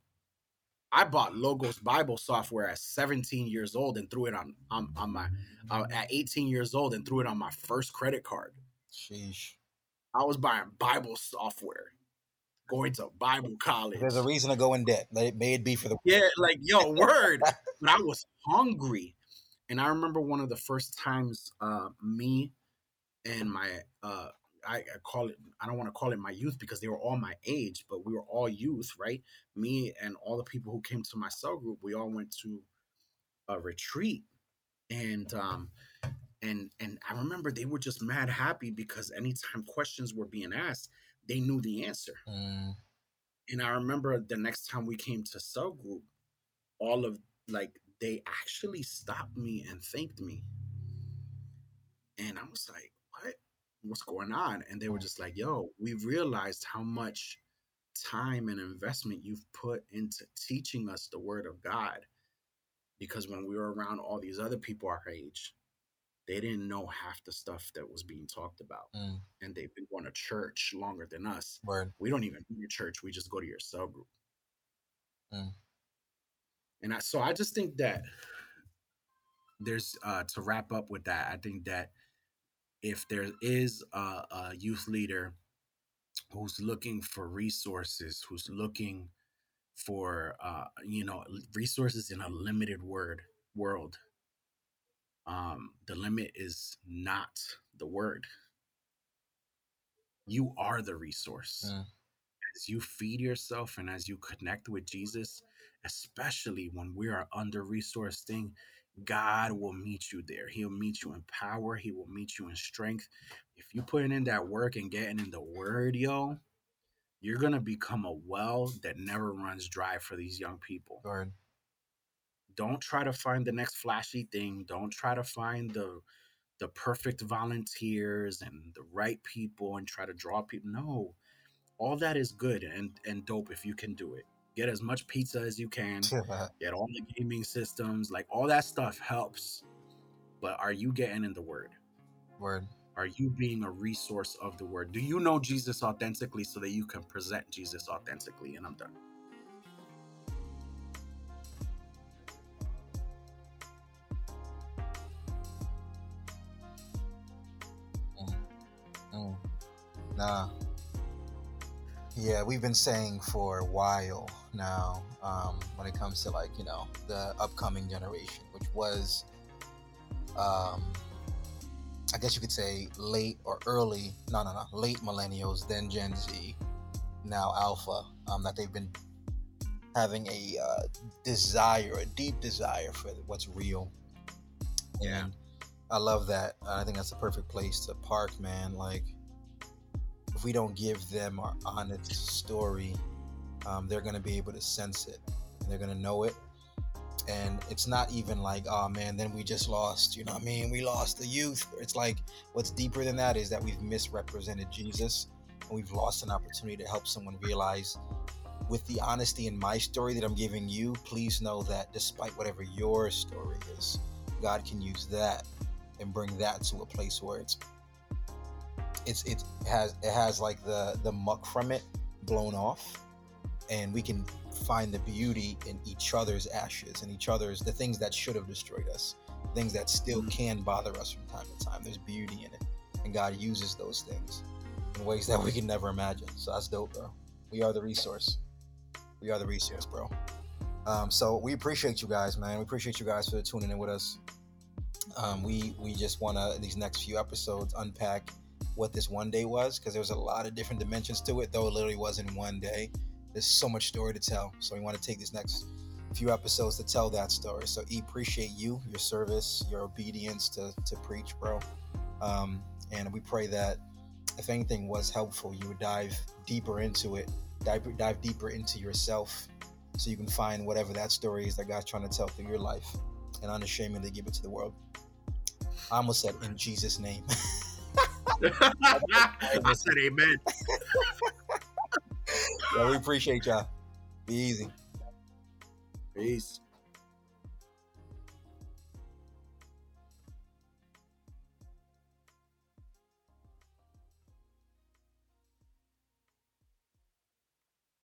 I 0.93 1.05
bought 1.05 1.35
Logos 1.35 1.79
Bible 1.79 2.19
software 2.19 2.69
at 2.69 2.79
17 2.79 3.47
years 3.47 3.75
old 3.75 3.97
and 3.97 4.11
threw 4.11 4.27
it 4.27 4.35
on 4.35 4.55
on, 4.71 4.93
on 4.97 5.13
my 5.13 5.29
uh, 5.71 5.85
at 5.91 6.07
18 6.11 6.49
years 6.49 6.75
old 6.75 6.93
and 6.95 7.07
threw 7.07 7.21
it 7.21 7.27
on 7.27 7.39
my 7.39 7.51
first 7.51 7.93
credit 7.93 8.23
card. 8.25 8.53
Sheesh. 8.93 9.53
I 10.15 10.25
was 10.25 10.37
buying 10.37 10.65
Bible 10.79 11.17
software, 11.17 11.87
going 12.69 12.93
to 12.95 13.09
Bible 13.19 13.57
college. 13.59 14.01
There's 14.01 14.17
a 14.17 14.23
reason 14.23 14.51
to 14.51 14.57
go 14.57 14.75
in 14.75 14.85
debt. 14.85 15.09
Let 15.11 15.27
it 15.27 15.37
may 15.37 15.55
it 15.55 15.65
be 15.65 15.75
for 15.75 15.89
the 15.89 15.97
Yeah, 16.05 16.29
like 16.37 16.59
yo, 16.61 16.93
word. 16.93 17.41
but 17.81 17.91
I 17.91 17.97
was 18.01 18.27
hungry, 18.47 19.15
and 19.71 19.81
I 19.81 19.89
remember 19.89 20.21
one 20.21 20.41
of 20.41 20.51
the 20.51 20.57
first 20.57 20.99
times 20.99 21.51
uh, 21.63 21.89
me 22.03 22.53
and 23.25 23.51
my 23.51 23.69
uh, 24.03 24.29
I, 24.67 24.79
I 24.79 24.99
call 25.03 25.29
it 25.29 25.37
I 25.61 25.67
don't 25.67 25.77
want 25.77 25.89
to 25.89 25.93
call 25.93 26.13
it 26.13 26.19
my 26.19 26.31
youth 26.31 26.59
because 26.59 26.81
they 26.81 26.89
were 26.89 26.99
all 26.99 27.17
my 27.17 27.35
age, 27.47 27.85
but 27.89 28.05
we 28.07 28.13
were 28.13 28.25
all 28.25 28.49
youth, 28.49 28.91
right? 28.99 29.23
Me 29.57 29.93
and 30.03 30.17
all 30.25 30.37
the 30.37 30.45
people 30.45 30.73
who 30.73 30.81
came 30.83 31.03
to 31.03 31.17
my 31.17 31.29
cell 31.29 31.57
group, 31.57 31.79
we 31.83 31.95
all 31.95 32.11
went 32.11 32.35
to 32.43 32.61
a 33.49 33.59
retreat, 33.61 34.25
and 34.91 35.33
um, 35.35 35.71
and 36.43 36.71
and 36.81 36.99
I 37.09 37.15
remember 37.15 37.51
they 37.51 37.65
were 37.65 37.79
just 37.79 38.03
mad 38.03 38.29
happy 38.31 38.71
because 38.71 39.13
anytime 39.17 39.65
questions 39.65 40.15
were 40.15 40.27
being 40.27 40.53
asked, 40.53 40.91
they 41.29 41.41
knew 41.41 41.61
the 41.61 41.85
answer. 41.87 42.15
Mm, 42.29 42.75
And 43.51 43.63
I 43.63 43.71
remember 43.71 44.19
the 44.21 44.37
next 44.37 44.69
time 44.69 44.87
we 44.87 44.97
came 44.97 45.25
to 45.25 45.41
cell 45.41 45.73
group, 45.73 46.03
all 46.79 47.05
of 47.05 47.19
like 47.49 47.73
they 48.01 48.23
actually 48.27 48.83
stopped 48.83 49.37
me 49.37 49.67
and 49.71 49.83
thanked 49.83 50.21
me. 50.21 50.45
And 52.19 52.39
I 52.39 52.43
was 52.51 52.69
like? 52.73 52.92
What's 53.83 54.03
going 54.03 54.33
on? 54.33 54.65
And 54.71 54.81
they 54.81 54.89
were 54.89 54.99
just 54.99 55.19
like, 55.21 55.37
yo, 55.37 55.71
we 55.79 55.95
realized 55.95 56.65
how 56.65 56.83
much 56.83 57.39
time 57.95 58.49
and 58.49 58.61
investment 58.61 59.25
you've 59.25 59.45
put 59.53 59.85
into 59.91 60.25
teaching 60.37 60.89
us 60.89 61.09
the 61.11 61.19
word 61.19 61.47
of 61.47 61.61
God. 61.63 62.07
Because 62.99 63.29
when 63.29 63.47
we 63.47 63.57
were 63.57 63.73
around 63.75 63.99
all 63.99 64.21
these 64.21 64.39
other 64.39 64.57
people 64.59 64.89
our 64.89 65.03
age, 65.11 65.55
they 66.29 66.41
didn't 66.41 66.69
know 66.69 66.87
half 66.87 67.23
the 67.25 67.33
stuff 67.33 67.71
that 67.75 67.91
was 67.91 68.05
being 68.05 68.29
talked 68.29 68.61
about. 68.61 68.93
mm, 68.95 69.19
And 69.41 69.55
they've 69.55 69.75
been 69.75 69.89
going 69.91 70.05
to 70.05 70.13
church 70.13 70.73
longer 70.75 71.07
than 71.11 71.27
us 71.27 71.59
word. 71.65 71.93
we 71.99 72.11
don't 72.11 72.23
even 72.25 72.45
go 72.49 72.61
to 72.63 72.69
church 72.69 73.03
we 73.03 73.11
just 73.11 73.29
go 73.31 73.41
to 73.41 73.47
your 73.47 73.59
cell 73.59 73.89
group 73.89 74.07
Mm. 75.35 75.51
and 76.83 76.93
i 76.95 76.99
so 76.99 77.21
i 77.21 77.33
just 77.33 77.55
think 77.55 77.77
that 77.79 78.03
there's 79.61 79.97
uh 80.05 80.23
to 80.25 80.43
wrap 80.43 80.71
up 80.73 80.91
with 80.91 81.03
that 81.05 81.33
i 81.33 81.37
think 81.39 81.65
that 81.65 81.91
if 82.83 83.07
there 83.09 83.27
is 83.43 83.83
a, 83.93 83.99
a 83.99 84.53
youth 84.59 84.89
leader 84.89 85.35
who's 86.33 86.61
looking 86.61 87.01
for 87.03 87.29
resources 87.29 88.25
who's 88.29 88.49
looking 88.51 89.09
for 89.77 90.35
uh 90.43 90.65
you 90.85 91.05
know 91.05 91.25
resources 91.55 92.11
in 92.11 92.21
a 92.21 92.29
limited 92.29 92.83
word 92.83 93.23
world 93.57 93.99
um 95.27 95.71
the 95.87 95.95
limit 95.95 96.31
is 96.35 96.77
not 96.89 97.41
the 97.79 97.87
word 97.87 98.27
you 100.27 100.53
are 100.59 100.83
the 100.83 100.95
resource 100.97 101.65
Mm. 101.73 101.87
as 102.57 102.69
you 102.69 102.81
feed 102.81 103.21
yourself 103.21 103.79
and 103.79 103.89
as 103.91 104.09
you 104.09 104.17
connect 104.19 104.69
with 104.69 104.85
Jesus, 104.85 105.43
especially 105.85 106.71
when 106.75 106.95
we 106.95 107.09
are 107.09 107.27
under 107.35 107.65
resourced 107.65 108.25
thing, 108.25 108.55
God 109.05 109.53
will 109.53 109.73
meet 109.73 110.13
you 110.13 110.23
there. 110.27 110.49
He'll 110.49 110.71
meet 110.71 111.03
you 111.03 111.15
in 111.15 111.23
power. 111.23 111.77
He 111.77 111.93
will 111.93 112.09
meet 112.09 112.39
you 112.39 112.49
in 112.49 112.57
strength. 112.57 113.09
If 113.57 113.75
you 113.75 113.83
putting 113.83 114.13
in 114.13 114.25
that 114.25 114.47
work 114.47 114.77
and 114.77 114.91
getting 114.91 115.19
in 115.19 115.31
the 115.31 115.41
word, 115.41 115.97
yo, 115.97 116.37
you're 117.21 117.39
gonna 117.39 117.61
become 117.61 118.05
a 118.05 118.13
well 118.13 118.73
that 118.83 118.99
never 118.99 119.33
runs 119.33 119.69
dry 119.69 119.99
for 119.99 120.17
these 120.17 120.39
young 120.39 120.59
people. 120.59 121.01
Word. 121.05 121.33
Don't 122.55 122.81
try 122.81 123.03
to 123.03 123.13
find 123.13 123.47
the 123.47 123.53
next 123.53 123.77
flashy 123.77 124.29
thing. 124.31 124.65
Don't 124.69 124.91
try 124.91 125.15
to 125.15 125.25
find 125.25 125.73
the 125.73 126.01
the 126.59 126.69
perfect 126.69 127.23
volunteers 127.23 128.43
and 128.43 128.73
the 128.77 128.85
right 128.93 129.21
people 129.25 129.79
and 129.79 129.89
try 129.89 130.07
to 130.07 130.13
draw 130.13 130.43
people. 130.43 130.71
No, 130.71 131.15
all 131.79 131.97
that 131.97 132.17
is 132.17 132.33
good 132.33 132.63
and 132.63 132.91
and 133.07 133.25
dope 133.25 133.51
if 133.51 133.65
you 133.65 133.75
can 133.75 133.95
do 133.95 134.15
it. 134.15 134.27
Get 134.55 134.69
as 134.69 134.83
much 134.83 135.07
pizza 135.07 135.41
as 135.41 135.59
you 135.59 135.69
can. 135.69 136.03
Get 136.61 136.73
all 136.75 136.87
the 136.87 137.03
gaming 137.17 137.45
systems, 137.45 138.11
like 138.11 138.27
all 138.29 138.47
that 138.47 138.65
stuff 138.65 138.99
helps. 138.99 139.63
But 140.41 140.59
are 140.61 140.73
you 140.73 140.93
getting 140.93 141.25
in 141.25 141.33
the 141.33 141.43
word? 141.43 141.71
Word. 142.39 142.67
Are 142.97 143.07
you 143.07 143.31
being 143.31 143.65
a 143.65 143.71
resource 143.71 144.37
of 144.43 144.59
the 144.59 144.67
word? 144.67 144.93
Do 144.93 145.01
you 145.01 145.19
know 145.21 145.39
Jesus 145.39 145.83
authentically 145.83 146.45
so 146.45 146.61
that 146.61 146.71
you 146.71 146.85
can 146.85 147.03
present 147.05 147.49
Jesus 147.51 147.89
authentically? 147.89 148.57
And 148.57 148.67
I'm 148.67 148.75
done. 148.75 148.93
Mm. 158.21 158.35
Mm. 159.15 159.37
Nah. 160.17 160.49
Yeah, 162.17 162.43
we've 162.43 162.61
been 162.61 162.75
saying 162.75 163.21
for 163.21 163.59
a 163.59 163.65
while 163.65 164.29
now 164.53 165.03
um, 165.23 165.59
when 165.77 165.87
it 165.87 165.95
comes 165.95 166.23
to 166.25 166.31
like, 166.31 166.51
you 166.59 166.65
know, 166.65 166.87
the 167.09 167.35
upcoming 167.41 167.89
generation, 167.89 168.45
which 168.53 168.69
was 168.75 169.25
um, 170.37 170.83
I 172.15 172.19
guess 172.19 172.35
you 172.35 172.41
could 172.41 172.53
say 172.53 172.89
late 172.99 173.39
or 173.45 173.59
early, 173.67 174.13
no, 174.31 174.43
no, 174.43 174.53
no, 174.53 174.79
late 174.79 174.99
millennials, 174.99 175.67
then 175.67 175.89
Gen 175.89 176.15
Z, 176.15 176.55
now 177.25 177.55
Alpha, 177.57 178.05
um, 178.31 178.43
that 178.43 178.55
they've 178.57 178.73
been 178.73 178.91
having 179.97 180.27
a 180.27 180.59
uh, 180.63 180.83
desire, 181.25 181.99
a 182.01 182.07
deep 182.07 182.39
desire 182.41 182.93
for 182.93 183.09
what's 183.27 183.49
real. 183.49 183.91
Yeah. 185.01 185.25
And 185.25 185.33
I 185.91 185.97
love 185.99 186.27
that. 186.27 186.57
I 186.67 186.85
think 186.85 186.97
that's 186.97 187.11
the 187.11 187.17
perfect 187.17 187.49
place 187.49 187.81
to 187.87 187.95
park, 187.95 188.39
man. 188.41 188.75
Like, 188.75 189.05
if 190.43 190.47
we 190.47 190.51
don't 190.51 190.75
give 190.75 191.09
them 191.09 191.39
our 191.39 191.55
honest 191.65 192.13
story, 192.13 192.97
um, 193.65 193.87
they're 193.87 194.01
going 194.01 194.17
to 194.17 194.21
be 194.21 194.37
able 194.37 194.53
to 194.53 194.61
sense 194.61 195.07
it. 195.07 195.21
And 195.61 195.71
they're 195.71 195.79
going 195.79 195.97
to 195.97 196.03
know 196.03 196.25
it 196.25 196.35
and 197.29 197.61
it's 197.71 197.87
not 197.87 198.11
even 198.11 198.43
like 198.43 198.65
oh 198.69 198.89
man 198.89 199.17
then 199.17 199.33
we 199.33 199.45
just 199.45 199.69
lost 199.69 200.17
you 200.17 200.25
know 200.25 200.33
what 200.33 200.43
i 200.43 200.45
mean 200.45 200.71
we 200.71 200.85
lost 200.85 201.21
the 201.21 201.27
youth 201.27 201.65
it's 201.81 201.95
like 201.95 202.17
what's 202.53 202.71
deeper 202.71 203.05
than 203.05 203.15
that 203.15 203.37
is 203.37 203.49
that 203.49 203.63
we've 203.63 203.81
misrepresented 203.81 204.67
jesus 204.73 205.29
and 205.61 205.71
we've 205.71 205.93
lost 205.93 206.25
an 206.25 206.33
opportunity 206.33 206.83
to 206.83 206.89
help 206.89 207.07
someone 207.07 207.39
realize 207.41 207.97
with 208.69 208.85
the 208.89 209.01
honesty 209.01 209.47
in 209.47 209.57
my 209.57 209.79
story 209.79 210.15
that 210.15 210.25
i'm 210.25 210.35
giving 210.35 210.69
you 210.69 210.95
please 211.05 211.41
know 211.41 211.63
that 211.63 211.93
despite 211.93 212.37
whatever 212.37 212.65
your 212.65 213.09
story 213.09 213.59
is 213.79 214.01
god 214.41 214.65
can 214.65 214.83
use 214.83 215.07
that 215.07 215.47
and 216.01 216.13
bring 216.13 216.37
that 216.39 216.61
to 216.65 216.79
a 216.79 216.87
place 216.87 217.23
where 217.23 217.39
it's 217.39 217.57
it's 219.07 219.25
it 219.25 219.43
has 219.69 219.95
it 220.03 220.13
has 220.13 220.41
like 220.41 220.63
the 220.65 220.99
the 221.03 221.13
muck 221.13 221.47
from 221.47 221.73
it 221.73 221.83
blown 222.23 222.55
off 222.55 222.99
and 223.71 223.93
we 223.93 224.03
can 224.03 224.25
find 224.67 224.93
the 224.93 224.99
beauty 225.01 225.57
in 225.67 225.79
each 225.85 226.15
other's 226.15 226.47
ashes 226.49 227.03
and 227.03 227.11
each 227.11 227.29
other's 227.29 227.61
the 227.61 227.73
things 227.73 227.99
that 227.99 228.13
should 228.13 228.37
have 228.37 228.47
destroyed 228.47 228.89
us 228.89 229.17
things 229.55 229.73
that 229.73 229.91
still 229.91 230.21
mm-hmm. 230.21 230.29
can 230.29 230.63
bother 230.63 230.97
us 230.99 231.11
from 231.11 231.27
time 231.27 231.47
to 231.47 231.65
time. 231.65 231.83
There's 231.83 231.99
beauty 231.99 232.45
in 232.45 232.53
it 232.53 232.63
and 233.05 233.13
god 233.13 233.37
uses 233.37 233.75
those 233.75 234.03
things 234.03 234.45
in 234.97 235.05
ways 235.05 235.27
that 235.27 235.43
we 235.43 235.51
can 235.53 235.67
never 235.67 235.89
imagine. 235.89 236.29
So 236.37 236.53
that's 236.53 236.69
dope 236.69 236.93
bro. 236.93 237.11
We 237.51 237.63
are 237.63 237.73
the 237.73 237.83
resource. 237.83 238.39
We 239.21 239.31
are 239.31 239.39
the 239.39 239.47
resource 239.47 239.87
bro. 239.87 240.11
Um, 240.87 241.11
so 241.11 241.37
we 241.37 241.53
appreciate 241.53 242.03
you 242.03 242.09
guys 242.09 242.37
man. 242.37 242.59
We 242.59 242.63
appreciate 242.63 243.01
you 243.01 243.07
guys 243.07 243.29
for 243.29 243.41
tuning 243.43 243.71
in 243.71 243.79
with 243.79 243.91
us. 243.91 244.19
Um, 245.17 245.43
we 245.43 245.75
we 245.79 245.95
just 245.95 246.21
want 246.21 246.39
to 246.39 246.61
these 246.61 246.77
next 246.77 247.05
few 247.05 247.19
episodes 247.19 247.75
unpack 247.77 248.31
what 248.75 248.93
this 248.93 249.11
one 249.11 249.31
day 249.31 249.45
was 249.45 249.79
because 249.79 249.93
there 249.93 250.01
was 250.01 250.11
a 250.11 250.15
lot 250.15 250.47
of 250.47 250.55
different 250.55 250.81
dimensions 250.81 251.21
to 251.21 251.41
it 251.41 251.53
though 251.53 251.67
it 251.69 251.75
literally 251.75 251.97
was 251.97 252.19
in 252.19 252.35
one 252.35 252.59
day 252.59 252.91
there's 253.33 253.47
so 253.47 253.69
much 253.69 253.89
story 253.89 254.13
to 254.13 254.21
tell. 254.21 254.53
So 254.59 254.75
we 254.75 254.81
want 254.81 254.97
to 254.97 255.03
take 255.03 255.19
these 255.19 255.33
next 255.33 255.67
few 256.15 256.31
episodes 256.31 256.77
to 256.77 256.85
tell 256.85 257.09
that 257.11 257.33
story. 257.33 257.67
So 257.67 257.83
E 257.91 257.99
appreciate 257.99 258.51
you, 258.57 258.81
your 258.89 258.99
service, 258.99 259.65
your 259.71 259.81
obedience 259.81 260.49
to, 260.51 260.73
to 260.87 260.97
preach, 260.97 261.35
bro. 261.41 261.59
Um, 262.21 262.63
and 262.91 263.13
we 263.13 263.21
pray 263.21 263.47
that 263.49 263.79
if 264.39 264.51
anything 264.51 264.89
was 264.89 265.11
helpful, 265.11 265.55
you 265.55 265.69
would 265.69 265.79
dive 265.79 266.17
deeper 266.47 266.81
into 266.81 267.17
it, 267.17 267.31
dive, 267.65 267.83
dive 267.97 268.21
deeper 268.21 268.51
into 268.51 268.79
yourself 268.79 269.49
so 269.97 270.11
you 270.11 270.17
can 270.17 270.29
find 270.29 270.65
whatever 270.65 270.93
that 270.93 271.13
story 271.13 271.47
is 271.47 271.57
that 271.57 271.69
God's 271.69 271.85
trying 271.85 272.09
to 272.09 272.15
tell 272.15 272.27
through 272.27 272.49
your 272.49 272.59
life 272.59 272.87
and 273.43 273.51
unashamedly 273.51 274.11
give 274.11 274.27
it 274.27 274.35
to 274.35 274.43
the 274.43 274.51
world. 274.51 274.73
I 275.91 275.97
almost 275.97 276.21
said 276.21 276.35
in 276.43 276.57
Jesus' 276.57 276.99
name. 276.99 277.25
I 279.65 279.73
said 279.73 279.95
amen. 279.99 280.37
yeah, 282.77 282.91
we 282.91 282.97
appreciate 282.97 283.47
y'all. 283.47 283.69
Be 284.27 284.35
easy. 284.35 284.69
Peace. 286.15 286.62